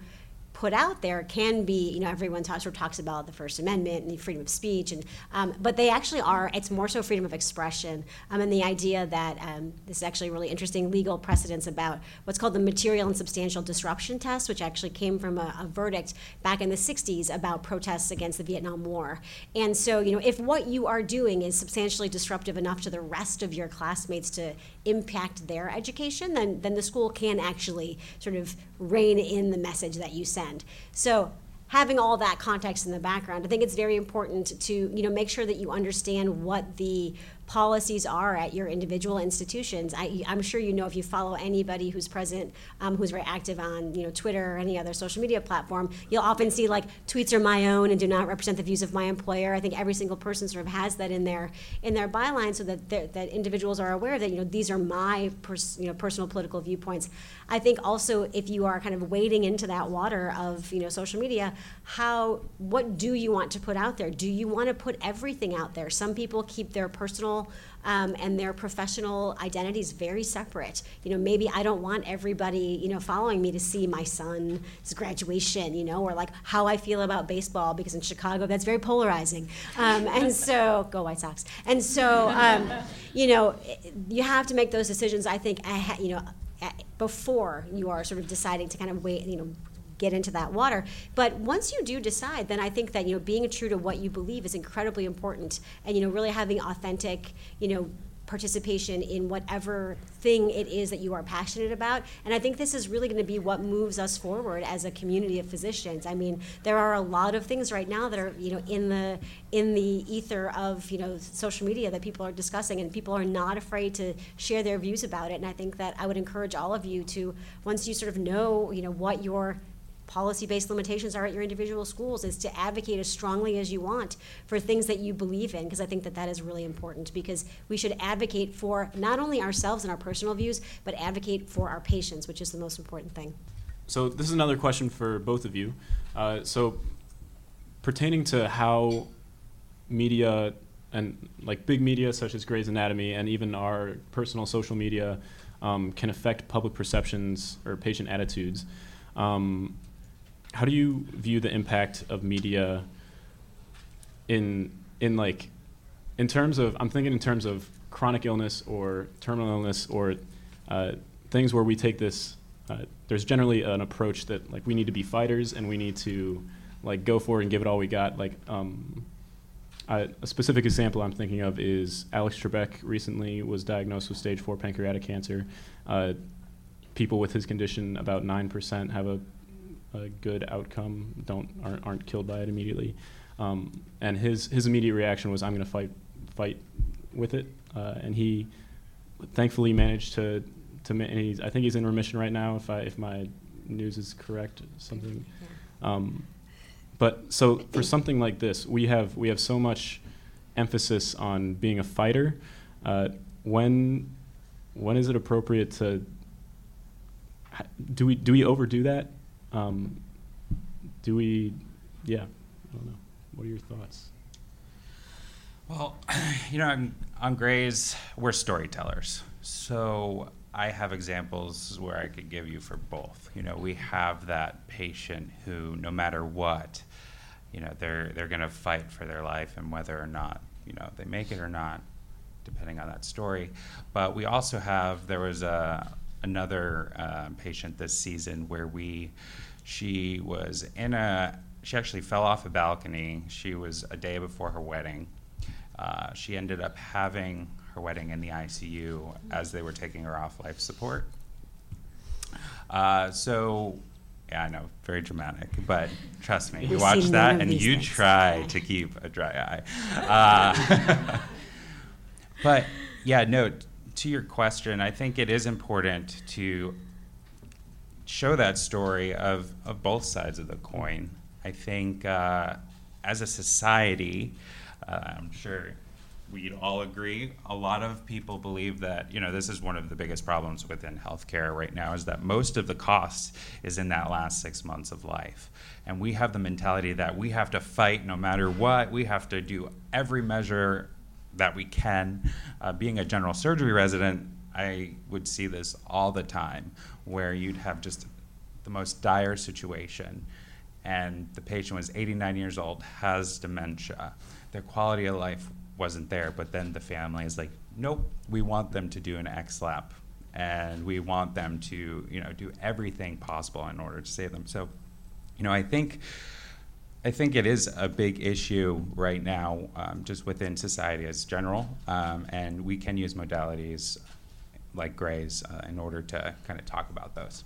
put 0.57 0.73
out 0.73 1.03
there 1.03 1.21
can 1.21 1.63
be, 1.65 1.91
you 1.91 1.99
know, 1.99 2.09
everyone 2.09 2.41
talks, 2.41 2.65
of 2.65 2.73
talks 2.73 2.97
about 2.97 3.27
the 3.27 3.31
First 3.31 3.59
Amendment 3.59 4.01
and 4.01 4.09
the 4.09 4.17
freedom 4.17 4.41
of 4.41 4.49
speech, 4.49 4.91
and 4.91 5.05
um, 5.31 5.53
but 5.59 5.77
they 5.77 5.87
actually 5.87 6.21
are. 6.21 6.49
It's 6.51 6.71
more 6.71 6.87
so 6.87 7.03
freedom 7.03 7.25
of 7.25 7.33
expression, 7.33 8.03
um, 8.31 8.41
and 8.41 8.51
the 8.51 8.63
idea 8.63 9.05
that 9.05 9.37
um, 9.39 9.73
this 9.85 9.97
is 9.97 10.03
actually 10.03 10.31
really 10.31 10.47
interesting 10.47 10.89
legal 10.89 11.19
precedents 11.19 11.67
about 11.67 11.99
what's 12.23 12.39
called 12.39 12.53
the 12.53 12.59
material 12.59 13.07
and 13.07 13.15
substantial 13.15 13.61
disruption 13.61 14.17
test, 14.17 14.49
which 14.49 14.59
actually 14.63 14.89
came 14.89 15.19
from 15.19 15.37
a, 15.37 15.53
a 15.61 15.67
verdict 15.67 16.15
back 16.41 16.59
in 16.59 16.69
the 16.69 16.75
'60s 16.75 17.33
about 17.33 17.61
protests 17.61 18.09
against 18.09 18.39
the 18.39 18.43
Vietnam 18.43 18.83
War. 18.83 19.21
And 19.53 19.77
so, 19.77 19.99
you 19.99 20.13
know, 20.13 20.21
if 20.23 20.39
what 20.39 20.65
you 20.65 20.87
are 20.87 21.03
doing 21.03 21.43
is 21.43 21.55
substantially 21.55 22.09
disruptive 22.09 22.57
enough 22.57 22.81
to 22.81 22.89
the 22.89 23.01
rest 23.01 23.43
of 23.43 23.53
your 23.53 23.67
classmates 23.67 24.31
to 24.31 24.53
impact 24.87 25.47
their 25.47 25.69
education, 25.69 26.33
then 26.33 26.61
then 26.61 26.73
the 26.73 26.81
school 26.81 27.09
can 27.09 27.39
actually 27.39 27.97
sort 28.19 28.35
of 28.35 28.55
rein 28.79 29.19
in 29.19 29.51
the 29.51 29.57
message 29.57 29.97
that 29.97 30.13
you 30.13 30.25
send. 30.25 30.63
So 30.91 31.31
having 31.67 31.99
all 31.99 32.17
that 32.17 32.39
context 32.39 32.85
in 32.85 32.91
the 32.91 32.99
background, 32.99 33.45
I 33.45 33.49
think 33.49 33.61
it's 33.61 33.75
very 33.75 33.95
important 33.95 34.59
to 34.61 34.73
you 34.73 35.03
know 35.03 35.09
make 35.09 35.29
sure 35.29 35.45
that 35.45 35.57
you 35.57 35.71
understand 35.71 36.43
what 36.43 36.77
the 36.77 37.13
policies 37.47 38.05
are 38.05 38.35
at 38.35 38.53
your 38.53 38.67
individual 38.67 39.17
institutions. 39.17 39.93
I, 39.97 40.21
am 40.27 40.41
sure 40.41 40.59
you 40.59 40.73
know 40.73 40.85
if 40.85 40.95
you 40.97 41.01
follow 41.01 41.33
anybody 41.35 41.89
who's 41.89 42.07
present, 42.07 42.53
um, 42.81 42.97
who's 42.97 43.09
very 43.09 43.23
active 43.23 43.57
on 43.57 43.95
you 43.95 44.03
know 44.03 44.11
Twitter 44.11 44.55
or 44.55 44.57
any 44.57 44.77
other 44.77 44.93
social 44.93 45.21
media 45.21 45.39
platform, 45.39 45.89
you'll 46.09 46.23
often 46.23 46.51
see 46.51 46.67
like 46.67 46.83
tweets 47.07 47.31
are 47.31 47.39
my 47.39 47.67
own 47.67 47.89
and 47.89 47.99
do 47.99 48.07
not 48.07 48.27
represent 48.27 48.57
the 48.57 48.63
views 48.63 48.81
of 48.81 48.93
my 48.93 49.03
employer. 49.03 49.53
I 49.53 49.61
think 49.61 49.79
every 49.79 49.93
single 49.93 50.17
person 50.17 50.47
sort 50.49 50.65
of 50.65 50.71
has 50.73 50.97
that 50.97 51.09
in 51.09 51.23
their 51.23 51.49
in 51.81 51.93
their 51.93 52.09
byline, 52.09 52.53
so 52.53 52.65
that 52.65 52.89
that 52.89 53.29
individuals 53.29 53.79
are 53.79 53.93
aware 53.93 54.19
that 54.19 54.29
you 54.29 54.37
know 54.37 54.43
these 54.43 54.69
are 54.69 54.77
my 54.77 55.31
pers- 55.41 55.77
you 55.79 55.87
know 55.87 55.93
personal 55.93 56.27
political 56.27 56.59
viewpoints. 56.59 57.09
I 57.47 57.59
think 57.59 57.79
also 57.81 58.23
if 58.33 58.49
you 58.49 58.65
are 58.65 58.81
kind 58.81 58.93
of 58.93 59.09
wading 59.09 59.45
into 59.45 59.67
that 59.67 59.89
water 59.89 60.33
of 60.37 60.73
you 60.73 60.81
know 60.81 60.89
social 60.89 61.21
media, 61.21 61.53
how 61.83 62.41
what 62.57 62.97
do 62.97 63.13
you 63.13 63.31
want 63.31 63.51
to 63.51 63.59
put 63.61 63.77
out 63.77 63.97
there? 63.97 64.09
Do 64.09 64.29
you 64.29 64.49
want 64.49 64.67
to 64.67 64.73
put 64.73 64.97
everything 65.01 65.55
out 65.55 65.75
there? 65.75 65.89
Some 65.89 66.13
people 66.13 66.43
keep 66.43 66.73
their 66.73 66.89
personal 66.89 67.36
personal 67.43 67.67
um, 67.85 68.17
and 68.19 68.37
their 68.37 68.51
professional 68.51 69.37
identity 69.41 69.79
is 69.79 69.93
very 69.93 70.23
separate. 70.23 70.81
You 71.03 71.11
know, 71.11 71.17
maybe 71.17 71.49
I 71.53 71.63
don't 71.63 71.81
want 71.81 72.03
everybody, 72.05 72.79
you 72.81 72.89
know, 72.89 72.99
following 72.99 73.41
me 73.41 73.51
to 73.53 73.59
see 73.61 73.87
my 73.87 74.03
son's 74.03 74.93
graduation, 74.93 75.73
you 75.73 75.85
know, 75.85 76.03
or 76.03 76.13
like 76.13 76.29
how 76.43 76.67
I 76.67 76.75
feel 76.75 77.01
about 77.01 77.29
baseball 77.29 77.73
because 77.73 77.95
in 77.95 78.01
Chicago 78.01 78.45
that's 78.45 78.65
very 78.65 78.79
polarizing. 78.79 79.47
Um, 79.77 80.05
and 80.07 80.33
so, 80.33 80.87
go 80.91 81.03
White 81.03 81.19
Sox. 81.19 81.45
And 81.65 81.81
so, 81.81 82.27
um, 82.29 82.69
you 83.13 83.27
know, 83.27 83.55
you 84.09 84.23
have 84.23 84.47
to 84.47 84.53
make 84.53 84.71
those 84.71 84.87
decisions. 84.87 85.25
I 85.25 85.37
think, 85.37 85.59
you 85.99 86.09
know, 86.09 86.21
before 86.97 87.65
you 87.71 87.89
are 87.89 88.03
sort 88.03 88.19
of 88.19 88.27
deciding 88.27 88.67
to 88.67 88.77
kind 88.77 88.91
of 88.91 89.01
wait, 89.03 89.25
you 89.25 89.37
know, 89.37 89.47
get 89.97 90.13
into 90.13 90.31
that 90.31 90.53
water. 90.53 90.85
But 91.15 91.35
once 91.35 91.71
you 91.71 91.83
do 91.83 91.99
decide, 91.99 92.47
then 92.47 92.59
I 92.59 92.69
think 92.69 92.91
that 92.91 93.07
you 93.07 93.13
know 93.15 93.19
being 93.19 93.49
true 93.49 93.69
to 93.69 93.77
what 93.77 93.97
you 93.97 94.09
believe 94.09 94.45
is 94.45 94.55
incredibly 94.55 95.05
important, 95.05 95.59
and 95.85 95.95
you 95.95 96.01
know 96.01 96.09
really 96.09 96.31
having 96.31 96.61
authentic, 96.61 97.33
you 97.59 97.67
know 97.67 97.89
participation 98.27 99.01
in 99.01 99.29
whatever 99.29 99.97
thing 100.19 100.49
it 100.49 100.67
is 100.67 100.89
that 100.89 100.99
you 100.99 101.13
are 101.13 101.23
passionate 101.23 101.71
about. 101.71 102.03
And 102.25 102.33
I 102.33 102.39
think 102.39 102.57
this 102.57 102.75
is 102.75 102.87
really 102.87 103.07
going 103.07 103.17
to 103.17 103.23
be 103.23 103.39
what 103.39 103.61
moves 103.61 103.97
us 103.97 104.17
forward 104.17 104.63
as 104.63 104.85
a 104.85 104.91
community 104.91 105.39
of 105.39 105.47
physicians. 105.47 106.05
I 106.05 106.13
mean, 106.13 106.41
there 106.63 106.77
are 106.77 106.93
a 106.93 107.01
lot 107.01 107.33
of 107.33 107.45
things 107.45 107.71
right 107.71 107.87
now 107.87 108.09
that 108.09 108.19
are, 108.19 108.33
you 108.37 108.51
know, 108.51 108.61
in 108.67 108.89
the 108.89 109.17
in 109.51 109.73
the 109.73 109.81
ether 110.13 110.49
of, 110.51 110.91
you 110.91 110.97
know, 110.97 111.17
social 111.17 111.65
media 111.65 111.89
that 111.89 112.01
people 112.01 112.25
are 112.25 112.31
discussing 112.31 112.81
and 112.81 112.91
people 112.91 113.13
are 113.13 113.25
not 113.25 113.57
afraid 113.57 113.95
to 113.95 114.13
share 114.35 114.61
their 114.61 114.77
views 114.77 115.03
about 115.03 115.31
it. 115.31 115.35
And 115.35 115.45
I 115.45 115.53
think 115.53 115.77
that 115.77 115.95
I 115.97 116.05
would 116.05 116.17
encourage 116.17 116.53
all 116.53 116.75
of 116.75 116.85
you 116.85 117.03
to 117.05 117.33
once 117.63 117.87
you 117.87 117.93
sort 117.93 118.09
of 118.09 118.17
know, 118.17 118.71
you 118.71 118.81
know, 118.81 118.91
what 118.91 119.23
your 119.23 119.57
policy-based 120.07 120.69
limitations 120.69 121.15
are 121.15 121.25
at 121.25 121.33
your 121.33 121.43
individual 121.43 121.85
schools 121.85 122.23
is 122.23 122.37
to 122.37 122.59
advocate 122.59 122.99
as 122.99 123.09
strongly 123.09 123.59
as 123.59 123.71
you 123.71 123.81
want 123.81 124.17
for 124.45 124.59
things 124.59 124.87
that 124.87 124.99
you 124.99 125.13
believe 125.13 125.53
in 125.53 125.65
because 125.65 125.81
i 125.81 125.85
think 125.85 126.03
that 126.03 126.15
that 126.15 126.29
is 126.29 126.41
really 126.41 126.63
important 126.63 127.13
because 127.13 127.45
we 127.69 127.77
should 127.77 127.95
advocate 127.99 128.55
for 128.55 128.91
not 128.95 129.19
only 129.19 129.41
ourselves 129.41 129.83
and 129.83 129.91
our 129.91 129.97
personal 129.97 130.33
views 130.33 130.61
but 130.83 130.93
advocate 130.95 131.49
for 131.49 131.69
our 131.69 131.81
patients 131.81 132.27
which 132.27 132.41
is 132.41 132.51
the 132.51 132.57
most 132.57 132.79
important 132.79 133.13
thing 133.13 133.33
so 133.85 134.09
this 134.09 134.27
is 134.27 134.33
another 134.33 134.57
question 134.57 134.89
for 134.89 135.19
both 135.19 135.45
of 135.45 135.55
you 135.55 135.73
uh, 136.15 136.43
so 136.43 136.79
pertaining 137.81 138.23
to 138.23 138.47
how 138.49 139.07
media 139.89 140.53
and 140.93 141.29
like 141.43 141.65
big 141.65 141.81
media 141.81 142.11
such 142.13 142.35
as 142.35 142.45
Grey's 142.45 142.67
Anatomy 142.67 143.13
and 143.13 143.27
even 143.29 143.53
our 143.55 143.97
personal 144.11 144.45
social 144.45 144.75
media 144.75 145.19
um, 145.61 145.91
can 145.91 146.09
affect 146.09 146.47
public 146.47 146.73
perceptions 146.73 147.57
or 147.65 147.77
patient 147.77 148.09
attitudes. 148.09 148.65
Um, 149.15 149.77
how 150.57 150.65
do 150.65 150.71
you 150.71 151.05
view 151.11 151.39
the 151.39 151.53
impact 151.53 152.03
of 152.09 152.23
media 152.23 152.83
in 154.27 154.71
in 154.99 155.15
like 155.15 155.49
in 156.17 156.27
terms 156.27 156.57
of 156.57 156.75
I'm 156.79 156.89
thinking 156.89 157.13
in 157.13 157.19
terms 157.19 157.45
of 157.45 157.69
chronic 157.91 158.25
illness 158.25 158.63
or 158.65 159.07
terminal 159.21 159.51
illness 159.51 159.85
or 159.85 160.15
uh, 160.67 160.93
things 161.29 161.53
where 161.53 161.63
we 161.63 161.75
take 161.75 161.99
this. 161.99 162.37
Uh, 162.71 162.79
there's 163.07 163.23
generally 163.23 163.61
an 163.61 163.81
approach 163.81 164.25
that 164.25 164.51
like 164.51 164.65
we 164.65 164.73
need 164.73 164.87
to 164.87 164.91
be 164.91 165.03
fighters 165.03 165.53
and 165.53 165.69
we 165.69 165.77
need 165.77 165.95
to 165.95 166.43
like 166.81 167.05
go 167.05 167.19
for 167.19 167.39
it 167.39 167.43
and 167.43 167.51
give 167.51 167.61
it 167.61 167.67
all 167.67 167.77
we 167.77 167.85
got. 167.85 168.17
Like 168.17 168.33
um, 168.47 169.05
I, 169.87 170.09
a 170.23 170.27
specific 170.27 170.65
example 170.65 171.03
I'm 171.03 171.11
thinking 171.11 171.41
of 171.41 171.59
is 171.59 172.05
Alex 172.11 172.35
Trebek 172.35 172.79
recently 172.81 173.43
was 173.43 173.63
diagnosed 173.63 174.09
with 174.09 174.17
stage 174.17 174.41
four 174.41 174.57
pancreatic 174.57 175.03
cancer. 175.03 175.45
Uh, 175.85 176.13
people 176.95 177.19
with 177.19 177.31
his 177.31 177.45
condition, 177.45 177.95
about 177.97 178.25
nine 178.25 178.49
percent, 178.49 178.91
have 178.91 179.05
a 179.05 179.19
a 179.93 180.09
good 180.09 180.45
outcome, 180.49 181.13
don't 181.25 181.49
aren't, 181.63 181.85
aren't 181.85 182.05
killed 182.05 182.27
by 182.27 182.39
it 182.39 182.49
immediately. 182.49 182.95
Um, 183.39 183.71
and 184.01 184.17
his 184.17 184.47
his 184.47 184.65
immediate 184.65 184.93
reaction 184.93 185.31
was, 185.31 185.43
"I'm 185.43 185.53
going 185.53 185.63
to 185.63 185.69
fight 185.69 185.91
fight 186.35 186.57
with 187.13 187.33
it," 187.33 187.47
uh, 187.75 187.95
and 188.01 188.15
he 188.15 188.47
thankfully 189.33 189.73
managed 189.73 190.13
to 190.15 190.43
to. 190.85 190.93
Ma- 190.93 191.05
and 191.05 191.19
he's, 191.19 191.39
I 191.39 191.49
think 191.49 191.63
he's 191.63 191.75
in 191.75 191.85
remission 191.85 192.19
right 192.19 192.31
now, 192.31 192.55
if 192.55 192.69
I 192.69 192.79
if 192.81 192.97
my 192.97 193.27
news 193.67 193.97
is 193.97 194.13
correct. 194.13 194.61
Something. 194.77 195.25
Um, 195.81 196.25
but 196.97 197.31
so 197.31 197.59
for 197.71 197.83
something 197.83 198.19
like 198.19 198.39
this, 198.39 198.65
we 198.65 198.87
have 198.87 199.15
we 199.15 199.29
have 199.29 199.39
so 199.39 199.59
much 199.59 200.01
emphasis 200.55 201.13
on 201.15 201.53
being 201.53 201.79
a 201.79 201.83
fighter. 201.83 202.35
Uh, 202.83 203.09
when 203.43 204.09
when 204.73 204.97
is 204.97 205.09
it 205.09 205.15
appropriate 205.15 205.71
to 205.71 206.05
do 207.93 208.05
we 208.05 208.15
do 208.15 208.31
we 208.31 208.43
overdo 208.43 208.83
that 208.83 209.07
um, 209.53 209.95
do 211.03 211.15
we, 211.15 211.53
yeah, 212.05 212.23
I 212.23 212.75
don't 212.75 212.85
know. 212.85 212.97
What 213.35 213.45
are 213.45 213.49
your 213.49 213.59
thoughts? 213.59 214.09
Well, 215.67 215.97
you 216.51 216.59
know, 216.59 216.67
on, 216.69 216.95
on 217.21 217.35
Grey's, 217.35 217.95
we're 218.15 218.31
storytellers. 218.31 219.23
So 219.41 220.29
I 220.53 220.71
have 220.71 220.91
examples 220.91 221.79
where 221.79 221.97
I 221.97 222.07
could 222.07 222.29
give 222.29 222.47
you 222.47 222.59
for 222.59 222.77
both. 222.77 223.29
You 223.35 223.43
know, 223.43 223.55
we 223.55 223.75
have 223.75 224.25
that 224.27 224.67
patient 224.67 225.29
who, 225.45 225.75
no 225.75 225.91
matter 225.91 226.25
what, 226.25 226.81
you 227.53 227.61
know, 227.61 227.73
they're 227.79 228.11
they're 228.13 228.27
going 228.27 228.41
to 228.41 228.49
fight 228.49 228.91
for 228.91 229.05
their 229.05 229.21
life, 229.21 229.55
and 229.55 229.71
whether 229.71 229.97
or 229.97 230.07
not 230.07 230.41
you 230.65 230.73
know 230.73 230.89
they 230.97 231.05
make 231.05 231.31
it 231.31 231.39
or 231.39 231.47
not, 231.47 231.81
depending 232.43 232.79
on 232.79 232.87
that 232.87 233.05
story. 233.05 233.51
But 233.93 234.15
we 234.15 234.25
also 234.25 234.59
have 234.59 235.07
there 235.07 235.19
was 235.19 235.43
a 235.43 235.95
another 236.23 236.91
uh, 236.95 237.29
patient 237.37 237.77
this 237.77 237.97
season 237.97 238.47
where 238.47 238.67
we, 238.67 239.11
she 239.63 240.19
was 240.19 240.67
in 240.75 240.93
a, 240.93 241.39
she 241.63 241.77
actually 241.77 242.01
fell 242.01 242.23
off 242.23 242.45
a 242.45 242.49
balcony. 242.49 243.23
She 243.27 243.55
was 243.55 243.83
a 243.91 243.97
day 243.97 244.17
before 244.17 244.49
her 244.51 244.61
wedding. 244.61 245.07
Uh, 245.77 246.13
she 246.13 246.35
ended 246.35 246.61
up 246.61 246.77
having 246.77 247.47
her 247.73 247.81
wedding 247.81 248.09
in 248.09 248.21
the 248.21 248.29
ICU 248.29 249.15
as 249.31 249.51
they 249.51 249.61
were 249.61 249.71
taking 249.71 250.03
her 250.03 250.17
off 250.17 250.43
life 250.43 250.59
support. 250.59 251.05
Uh, 252.69 253.11
so, 253.11 253.77
yeah, 254.29 254.43
I 254.43 254.49
know, 254.49 254.69
very 254.83 255.01
dramatic, 255.01 255.49
but 255.65 255.89
trust 256.21 256.53
me, 256.53 256.65
you 256.65 256.79
watch 256.79 257.05
that 257.05 257.39
and 257.39 257.53
you 257.53 257.79
try 257.79 258.43
to 258.49 258.59
keep 258.59 259.01
a 259.03 259.09
dry 259.09 259.61
eye. 259.97 260.55
Uh, 261.15 261.19
but 262.43 262.65
yeah, 263.03 263.23
no, 263.23 263.51
to 263.97 264.09
your 264.09 264.21
question, 264.21 264.79
I 264.79 264.91
think 264.91 265.19
it 265.19 265.29
is 265.29 265.45
important 265.45 266.21
to 266.27 266.75
show 268.05 268.35
that 268.35 268.57
story 268.57 269.13
of, 269.13 269.51
of 269.65 269.83
both 269.83 270.05
sides 270.05 270.39
of 270.39 270.47
the 270.47 270.55
coin. 270.57 271.09
I 271.43 271.51
think 271.51 272.05
uh, 272.05 272.55
as 273.03 273.21
a 273.21 273.27
society, 273.27 274.33
uh, 274.87 275.15
I'm 275.17 275.31
sure 275.31 275.73
we'd 276.31 276.53
all 276.61 276.81
agree, 276.81 277.33
a 277.45 277.55
lot 277.55 277.81
of 277.81 278.05
people 278.05 278.37
believe 278.37 278.81
that, 278.81 279.11
you 279.11 279.19
know, 279.19 279.31
this 279.31 279.49
is 279.49 279.61
one 279.61 279.77
of 279.77 279.89
the 279.89 279.95
biggest 279.95 280.25
problems 280.25 280.67
within 280.67 280.99
healthcare 280.99 281.55
right 281.55 281.73
now 281.73 281.93
is 281.93 282.05
that 282.05 282.21
most 282.21 282.57
of 282.57 282.67
the 282.67 282.75
cost 282.75 283.35
is 283.63 283.77
in 283.77 283.89
that 283.89 284.11
last 284.11 284.41
six 284.41 284.63
months 284.65 284.91
of 284.91 285.05
life. 285.05 285.49
And 285.85 285.99
we 285.99 286.13
have 286.13 286.33
the 286.33 286.39
mentality 286.39 286.93
that 286.93 287.17
we 287.17 287.29
have 287.31 287.49
to 287.51 287.59
fight 287.59 288.05
no 288.05 288.17
matter 288.17 288.51
what, 288.51 288.91
we 288.91 289.05
have 289.05 289.29
to 289.29 289.41
do 289.41 289.71
every 289.93 290.21
measure 290.21 290.89
that 291.37 291.55
we 291.55 291.65
can. 291.65 292.29
Uh, 292.61 292.73
being 292.73 292.99
a 292.99 293.05
general 293.05 293.33
surgery 293.33 293.71
resident, 293.71 294.27
I 294.53 294.95
would 295.09 295.27
see 295.27 295.47
this 295.47 295.75
all 295.85 296.11
the 296.11 296.23
time 296.23 296.71
where 297.05 297.33
you'd 297.33 297.57
have 297.57 297.81
just 297.81 298.05
the 298.63 298.69
most 298.69 299.01
dire 299.01 299.35
situation 299.35 300.25
and 300.87 301.27
the 301.33 301.41
patient 301.41 301.75
was 301.75 301.91
89 301.93 302.37
years 302.37 302.57
old, 302.57 302.81
has 302.81 303.37
dementia. 303.39 304.13
Their 304.53 304.61
quality 304.61 305.05
of 305.05 305.17
life 305.17 305.47
wasn't 305.77 306.09
there, 306.09 306.31
but 306.31 306.53
then 306.53 306.71
the 306.71 306.79
family 306.79 307.25
is 307.25 307.37
like, 307.37 307.51
nope, 307.75 308.09
we 308.29 308.41
want 308.41 308.71
them 308.71 308.89
to 308.89 308.99
do 309.01 309.17
an 309.17 309.25
XLAP 309.25 309.91
and 310.33 310.85
we 310.85 310.99
want 311.01 311.35
them 311.35 311.59
to, 311.59 312.07
you 312.09 312.21
know, 312.21 312.31
do 312.31 312.51
everything 312.61 313.17
possible 313.17 313.67
in 313.67 313.79
order 313.79 313.99
to 313.99 314.09
save 314.09 314.31
them. 314.31 314.47
So, 314.47 314.69
you 315.37 315.43
know, 315.43 315.51
I 315.51 315.61
think 315.61 315.99
I 317.07 317.11
think 317.11 317.35
it 317.35 317.45
is 317.45 317.73
a 317.77 317.87
big 317.87 318.19
issue 318.19 318.83
right 318.93 319.23
now, 319.23 319.69
um, 319.77 320.03
just 320.03 320.25
within 320.25 320.57
society 320.57 321.05
as 321.05 321.23
general, 321.23 321.69
um, 321.87 322.27
and 322.27 322.65
we 322.65 322.75
can 322.75 322.97
use 322.97 323.13
modalities 323.13 323.97
like 324.75 324.97
Grey's 324.97 325.41
uh, 325.45 325.61
in 325.69 325.79
order 325.79 326.01
to 326.01 326.35
kind 326.45 326.59
of 326.59 326.65
talk 326.65 326.89
about 326.89 327.15
those. 327.15 327.45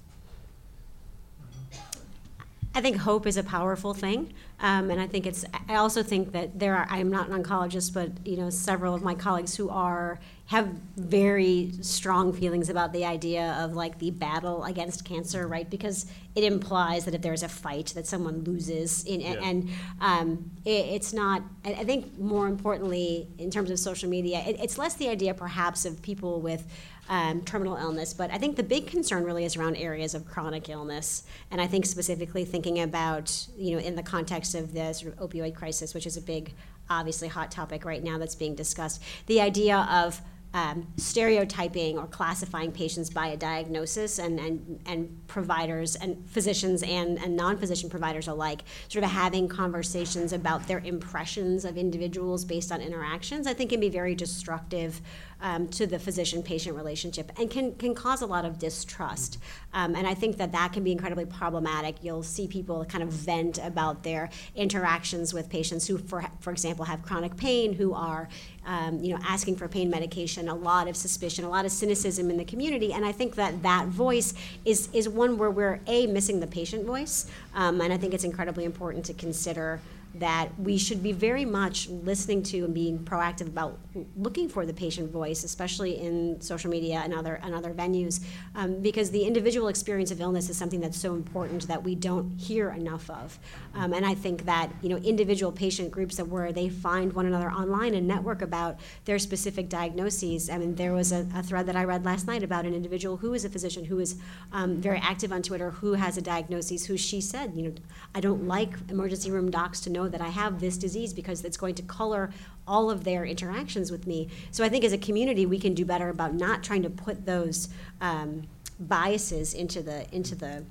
I 2.73 2.81
think 2.81 2.97
hope 2.97 3.27
is 3.27 3.37
a 3.37 3.43
powerful 3.43 3.93
thing, 3.93 4.33
um, 4.61 4.91
and 4.91 5.01
I 5.01 5.07
think 5.07 5.25
it's. 5.25 5.43
I 5.67 5.75
also 5.75 6.03
think 6.03 6.33
that 6.33 6.59
there 6.59 6.75
are. 6.75 6.87
I'm 6.89 7.09
not 7.09 7.27
an 7.27 7.43
oncologist, 7.43 7.93
but 7.95 8.11
you 8.25 8.37
know, 8.37 8.51
several 8.51 8.93
of 8.93 9.01
my 9.01 9.15
colleagues 9.15 9.55
who 9.55 9.69
are 9.69 10.19
have 10.45 10.67
very 10.97 11.71
strong 11.81 12.33
feelings 12.33 12.69
about 12.69 12.93
the 12.93 13.05
idea 13.05 13.57
of 13.59 13.73
like 13.73 13.97
the 13.99 14.11
battle 14.11 14.65
against 14.65 15.03
cancer, 15.03 15.47
right? 15.47 15.69
Because 15.69 16.05
it 16.35 16.43
implies 16.43 17.05
that 17.05 17.15
if 17.15 17.21
there's 17.21 17.41
a 17.41 17.47
fight, 17.47 17.87
that 17.95 18.05
someone 18.05 18.43
loses, 18.43 19.03
in, 19.05 19.21
yeah. 19.21 19.33
and 19.41 19.69
um, 19.99 20.51
it, 20.63 20.85
it's 20.87 21.11
not. 21.11 21.41
I 21.65 21.83
think 21.83 22.19
more 22.19 22.47
importantly, 22.47 23.29
in 23.39 23.49
terms 23.49 23.71
of 23.71 23.79
social 23.79 24.09
media, 24.09 24.43
it, 24.45 24.59
it's 24.59 24.77
less 24.77 24.93
the 24.93 25.09
idea 25.09 25.33
perhaps 25.33 25.85
of 25.85 26.03
people 26.03 26.39
with 26.39 26.67
um, 27.09 27.41
terminal 27.41 27.75
illness. 27.75 28.13
But 28.13 28.31
I 28.31 28.37
think 28.37 28.55
the 28.55 28.63
big 28.63 28.87
concern 28.87 29.23
really 29.23 29.43
is 29.43 29.57
around 29.57 29.75
areas 29.75 30.15
of 30.15 30.25
chronic 30.25 30.69
illness, 30.69 31.23
and 31.51 31.59
I 31.61 31.67
think 31.67 31.85
specifically 31.85 32.45
thinking 32.45 32.79
about 32.79 33.47
you 33.57 33.75
know 33.75 33.79
in 33.79 33.95
the 33.95 34.03
context 34.03 34.50
of 34.55 34.73
the 34.73 34.93
sort 34.93 35.17
of 35.17 35.29
opioid 35.29 35.55
crisis, 35.55 35.93
which 35.93 36.05
is 36.05 36.17
a 36.17 36.21
big 36.21 36.53
obviously 36.89 37.27
hot 37.27 37.51
topic 37.51 37.85
right 37.85 38.03
now 38.03 38.17
that's 38.17 38.35
being 38.35 38.55
discussed. 38.55 39.01
The 39.27 39.41
idea 39.41 39.87
of 39.89 40.21
um, 40.53 40.87
stereotyping 40.97 41.97
or 41.97 42.07
classifying 42.07 42.71
patients 42.73 43.09
by 43.09 43.27
a 43.27 43.37
diagnosis 43.37 44.19
and, 44.19 44.37
and, 44.37 44.81
and 44.85 45.27
providers 45.27 45.95
and 45.95 46.29
physicians 46.29 46.83
and, 46.83 47.17
and 47.19 47.37
non-physician 47.37 47.89
providers 47.89 48.27
alike 48.27 48.63
sort 48.89 49.05
of 49.05 49.11
having 49.11 49.47
conversations 49.47 50.33
about 50.33 50.67
their 50.67 50.79
impressions 50.79 51.63
of 51.63 51.77
individuals 51.77 52.43
based 52.43 52.71
on 52.71 52.81
interactions 52.81 53.47
i 53.47 53.53
think 53.53 53.69
can 53.69 53.79
be 53.79 53.87
very 53.87 54.13
destructive 54.13 54.99
um, 55.41 55.67
to 55.69 55.87
the 55.87 55.99
physician-patient 55.99 56.75
relationship 56.75 57.31
and 57.39 57.49
can, 57.49 57.75
can 57.75 57.93
cause 57.93 58.21
a 58.21 58.25
lot 58.25 58.45
of 58.45 58.59
distrust. 58.59 59.39
Um, 59.73 59.95
and 59.95 60.05
i 60.05 60.13
think 60.13 60.37
that 60.37 60.51
that 60.51 60.73
can 60.73 60.83
be 60.83 60.91
incredibly 60.91 61.25
problematic. 61.25 61.95
You'll 62.01 62.23
see 62.23 62.47
people 62.47 62.83
kind 62.85 63.03
of 63.03 63.09
vent 63.09 63.57
about 63.59 64.03
their 64.03 64.29
interactions 64.55 65.33
with 65.33 65.49
patients 65.49 65.87
who 65.87 65.97
for, 65.97 66.25
for 66.39 66.51
example 66.51 66.85
have 66.85 67.01
chronic 67.01 67.37
pain 67.37 67.73
who 67.73 67.93
are 67.93 68.29
um, 68.65 69.03
you 69.03 69.13
know, 69.13 69.19
asking 69.23 69.55
for 69.55 69.67
pain 69.67 69.89
medication, 69.89 70.47
a 70.47 70.55
lot 70.55 70.87
of 70.87 70.95
suspicion, 70.95 71.45
a 71.45 71.49
lot 71.49 71.65
of 71.65 71.71
cynicism 71.71 72.29
in 72.29 72.37
the 72.37 72.45
community, 72.45 72.93
and 72.93 73.03
I 73.03 73.11
think 73.11 73.35
that 73.35 73.63
that 73.63 73.87
voice 73.87 74.33
is 74.65 74.89
is 74.93 75.09
one 75.09 75.37
where 75.37 75.49
we're 75.49 75.79
a 75.87 76.07
missing 76.07 76.39
the 76.39 76.47
patient 76.47 76.85
voice, 76.85 77.25
um, 77.55 77.81
and 77.81 77.91
I 77.91 77.97
think 77.97 78.13
it's 78.13 78.23
incredibly 78.23 78.65
important 78.65 79.05
to 79.05 79.13
consider 79.13 79.79
that 80.15 80.49
we 80.59 80.77
should 80.77 81.01
be 81.01 81.11
very 81.11 81.45
much 81.45 81.87
listening 81.87 82.43
to 82.43 82.65
and 82.65 82.73
being 82.73 82.99
proactive 82.99 83.47
about 83.47 83.79
looking 84.17 84.49
for 84.49 84.65
the 84.65 84.73
patient 84.73 85.09
voice, 85.11 85.43
especially 85.43 85.99
in 85.99 86.39
social 86.41 86.69
media 86.69 87.01
and 87.03 87.13
other 87.13 87.35
and 87.35 87.55
other 87.55 87.73
venues, 87.73 88.23
um, 88.55 88.81
because 88.81 89.11
the 89.11 89.23
individual 89.23 89.67
experience 89.69 90.11
of 90.11 90.19
illness 90.19 90.49
is 90.49 90.57
something 90.57 90.81
that's 90.81 90.97
so 90.97 91.13
important 91.13 91.67
that 91.67 91.83
we 91.83 91.95
don't 91.95 92.37
hear 92.37 92.71
enough 92.71 93.09
of. 93.09 93.39
Um, 93.73 93.93
and 93.93 94.05
I 94.05 94.13
think 94.13 94.45
that 94.45 94.69
you 94.81 94.89
know 94.89 94.97
individual 94.97 95.51
patient 95.51 95.91
groups 95.91 96.17
that 96.17 96.27
where 96.27 96.51
they 96.51 96.67
find 96.67 97.13
one 97.13 97.25
another 97.25 97.51
online 97.51 97.93
and 97.93 98.07
network 98.07 98.41
about 98.41 98.79
their 99.05 99.19
specific 99.19 99.69
diagnoses. 99.69 100.49
I 100.49 100.57
mean, 100.57 100.75
there 100.75 100.93
was 100.93 101.11
a, 101.11 101.25
a 101.35 101.41
thread 101.41 101.65
that 101.67 101.75
I 101.75 101.85
read 101.85 102.03
last 102.03 102.27
night 102.27 102.43
about 102.43 102.65
an 102.65 102.73
individual 102.73 103.17
who 103.17 103.33
is 103.33 103.45
a 103.45 103.49
physician 103.49 103.85
who 103.85 103.99
is 103.99 104.19
um, 104.51 104.81
very 104.81 104.99
active 104.99 105.31
on 105.31 105.41
Twitter 105.41 105.71
who 105.71 105.93
has 105.93 106.17
a 106.17 106.21
diagnosis. 106.21 106.85
Who 106.85 106.97
she 106.97 107.21
said, 107.21 107.53
you 107.55 107.63
know, 107.63 107.73
I 108.13 108.19
don't 108.19 108.45
like 108.47 108.73
emergency 108.89 109.31
room 109.31 109.49
docs 109.49 109.79
to 109.81 109.89
know 109.89 110.00
know 110.01 110.09
that 110.09 110.21
I 110.21 110.29
have 110.29 110.59
this 110.59 110.77
disease 110.77 111.13
because 111.13 111.43
it's 111.43 111.57
going 111.57 111.75
to 111.75 111.83
color 111.83 112.31
all 112.67 112.89
of 112.89 113.03
their 113.03 113.25
interactions 113.25 113.91
with 113.91 114.07
me. 114.07 114.29
So 114.51 114.63
I 114.63 114.69
think 114.69 114.83
as 114.83 114.93
a 114.93 114.97
community, 114.97 115.45
we 115.45 115.59
can 115.59 115.73
do 115.73 115.85
better 115.85 116.09
about 116.09 116.33
not 116.33 116.63
trying 116.63 116.83
to 116.83 116.89
put 116.89 117.25
those 117.25 117.69
um, 117.99 118.43
biases 118.79 119.53
into 119.53 119.81
the 119.81 120.13
into 120.13 120.35
the 120.35 120.63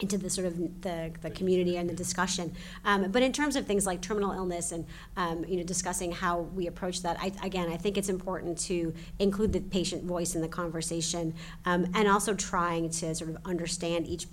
into 0.00 0.16
the 0.16 0.30
sort 0.30 0.46
of 0.46 0.82
the, 0.82 1.10
the 1.22 1.30
community 1.30 1.76
and 1.76 1.90
the 1.90 1.94
discussion. 1.94 2.54
Um, 2.84 3.10
but 3.10 3.20
in 3.20 3.32
terms 3.32 3.56
of 3.56 3.66
things 3.66 3.84
like 3.84 4.00
terminal 4.00 4.32
illness 4.32 4.70
and 4.70 4.86
um, 5.16 5.44
you 5.44 5.56
know 5.56 5.64
discussing 5.64 6.12
how 6.12 6.40
we 6.40 6.66
approach 6.66 7.02
that, 7.02 7.16
I, 7.20 7.32
again, 7.42 7.68
I 7.68 7.76
think 7.76 7.98
it's 7.98 8.08
important 8.08 8.58
to 8.60 8.94
include 9.18 9.52
the 9.52 9.60
patient 9.60 10.04
voice 10.04 10.34
in 10.34 10.40
the 10.40 10.48
conversation 10.48 11.34
um, 11.64 11.86
and 11.94 12.08
also 12.08 12.34
trying 12.34 12.90
to 12.90 13.14
sort 13.14 13.30
of 13.30 13.38
understand 13.44 14.06
each 14.06 14.26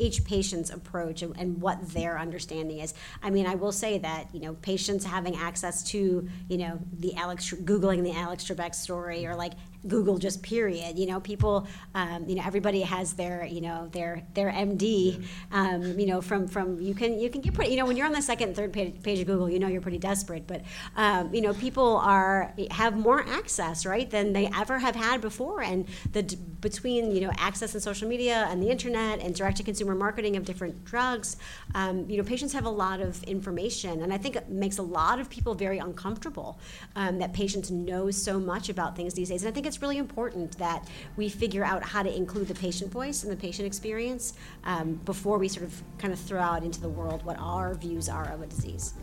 each 0.00 0.24
patient's 0.24 0.70
approach 0.70 1.22
and, 1.22 1.36
and, 1.38 1.60
what 1.60 1.90
their 1.90 2.18
understanding 2.18 2.78
is. 2.78 2.94
I 3.22 3.28
mean, 3.28 3.46
I 3.46 3.54
will 3.54 3.72
say 3.72 3.98
that 3.98 4.28
you 4.32 4.40
know 4.40 4.54
patients 4.62 5.04
having 5.04 5.36
access 5.36 5.82
to 5.90 6.28
you 6.48 6.58
know 6.58 6.78
the 6.98 7.14
Alex 7.16 7.52
googling 7.52 8.02
the 8.02 8.12
Alex 8.12 8.44
Trebek 8.44 8.74
story 8.74 9.26
or 9.26 9.36
like 9.36 9.52
Google 9.86 10.18
just 10.18 10.42
period. 10.42 10.98
You 10.98 11.06
know, 11.06 11.20
people, 11.20 11.66
um, 11.94 12.28
you 12.28 12.34
know, 12.34 12.42
everybody 12.44 12.82
has 12.82 13.14
their, 13.14 13.44
you 13.44 13.60
know, 13.60 13.88
their 13.92 14.22
their 14.34 14.50
MD. 14.50 15.24
Um, 15.52 15.98
you 15.98 16.06
know, 16.06 16.20
from 16.20 16.46
from 16.48 16.80
you 16.80 16.94
can 16.94 17.18
you 17.18 17.30
can 17.30 17.40
get 17.40 17.54
pretty. 17.54 17.70
You 17.72 17.78
know, 17.78 17.86
when 17.86 17.96
you're 17.96 18.06
on 18.06 18.12
the 18.12 18.22
second, 18.22 18.54
third 18.54 18.72
page, 18.72 19.02
page 19.02 19.20
of 19.20 19.26
Google, 19.26 19.48
you 19.48 19.58
know 19.58 19.68
you're 19.68 19.80
pretty 19.80 19.98
desperate. 19.98 20.46
But 20.46 20.62
um, 20.96 21.32
you 21.34 21.40
know, 21.40 21.54
people 21.54 21.96
are 21.98 22.52
have 22.70 22.96
more 22.96 23.26
access, 23.26 23.86
right, 23.86 24.08
than 24.10 24.32
they 24.32 24.50
ever 24.54 24.78
have 24.78 24.96
had 24.96 25.20
before. 25.20 25.62
And 25.62 25.86
the 26.12 26.22
between 26.60 27.10
you 27.12 27.22
know 27.22 27.32
access 27.38 27.74
and 27.74 27.82
social 27.82 28.08
media 28.08 28.46
and 28.50 28.62
the 28.62 28.68
internet 28.68 29.20
and 29.20 29.34
direct 29.34 29.56
to 29.58 29.62
consumer 29.62 29.94
marketing 29.94 30.36
of 30.36 30.44
different 30.44 30.84
drugs, 30.84 31.36
um, 31.74 32.08
you 32.08 32.18
know, 32.18 32.24
patients 32.24 32.52
have 32.52 32.66
a 32.66 32.70
lot 32.70 33.00
of 33.00 33.22
information, 33.24 34.02
and 34.02 34.12
I 34.12 34.18
think 34.18 34.36
it 34.36 34.48
makes 34.50 34.78
a 34.78 34.82
lot 34.82 35.20
of 35.20 35.30
people 35.30 35.54
very 35.54 35.78
uncomfortable 35.78 36.58
um, 36.96 37.18
that 37.18 37.32
patients 37.32 37.70
know 37.70 38.10
so 38.10 38.38
much 38.38 38.68
about 38.68 38.96
things 38.96 39.14
these 39.14 39.28
days. 39.28 39.42
And 39.42 39.50
I 39.50 39.54
think 39.54 39.69
it's 39.70 39.80
really 39.80 39.98
important 39.98 40.58
that 40.58 40.88
we 41.16 41.28
figure 41.28 41.62
out 41.62 41.80
how 41.84 42.02
to 42.02 42.12
include 42.12 42.48
the 42.48 42.54
patient 42.56 42.90
voice 42.90 43.22
and 43.22 43.30
the 43.30 43.36
patient 43.36 43.66
experience 43.68 44.32
um, 44.64 44.94
before 45.04 45.38
we 45.38 45.46
sort 45.46 45.64
of 45.64 45.80
kind 45.96 46.12
of 46.12 46.18
throw 46.18 46.40
out 46.40 46.64
into 46.64 46.80
the 46.80 46.88
world 46.88 47.24
what 47.24 47.36
our 47.38 47.74
views 47.74 48.08
are 48.08 48.32
of 48.32 48.42
a 48.42 48.46
disease. 48.46 48.94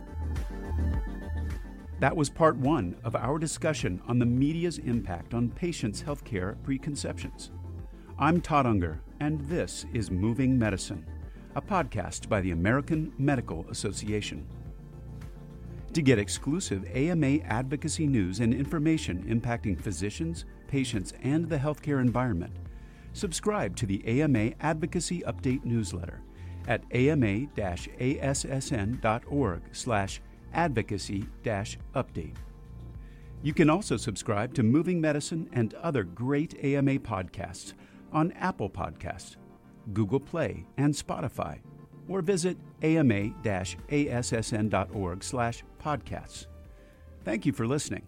That 2.01 2.13
was 2.13 2.29
part 2.29 2.57
one 2.57 2.97
of 3.05 3.15
our 3.15 3.39
discussion 3.39 4.01
on 4.09 4.19
the 4.19 4.25
media's 4.25 4.79
impact 4.79 5.33
on 5.33 5.51
patients' 5.51 6.03
healthcare 6.03 6.61
preconceptions. 6.63 7.51
I'm 8.19 8.41
Todd 8.41 8.65
Unger, 8.65 8.99
and 9.21 9.39
this 9.47 9.85
is 9.93 10.11
Moving 10.11 10.59
Medicine, 10.59 11.05
a 11.55 11.61
podcast 11.61 12.27
by 12.27 12.41
the 12.41 12.51
American 12.51 13.13
Medical 13.17 13.65
Association. 13.69 14.45
To 15.93 16.01
get 16.03 16.19
exclusive 16.19 16.85
AMA 16.93 17.39
advocacy 17.45 18.05
news 18.05 18.41
and 18.41 18.53
information 18.53 19.23
impacting 19.23 19.81
physicians, 19.81 20.45
patients, 20.67 21.13
and 21.23 21.49
the 21.49 21.57
healthcare 21.57 22.01
environment, 22.01 22.53
subscribe 23.13 23.75
to 23.77 23.85
the 23.85 24.05
AMA 24.21 24.51
Advocacy 24.59 25.21
Update 25.21 25.65
newsletter 25.65 26.21
at 26.67 26.83
ama-assn.org 26.91 27.51
slash 29.71 30.21
advocacy-update. 30.53 32.35
You 33.43 33.53
can 33.53 33.69
also 33.69 33.97
subscribe 33.97 34.53
to 34.55 34.63
Moving 34.63 34.99
Medicine 34.99 35.47
and 35.53 35.73
other 35.75 36.03
great 36.03 36.55
AMA 36.63 36.99
podcasts 36.99 37.73
on 38.11 38.31
Apple 38.33 38.69
Podcasts, 38.69 39.35
Google 39.93 40.19
Play, 40.19 40.65
and 40.77 40.93
Spotify, 40.93 41.59
or 42.07 42.21
visit 42.21 42.57
ama-assn.org 42.81 43.33
slash 45.23 45.63
podcasts. 45.79 46.47
Thank 47.23 47.45
you 47.45 47.53
for 47.53 47.67
listening. 47.67 48.07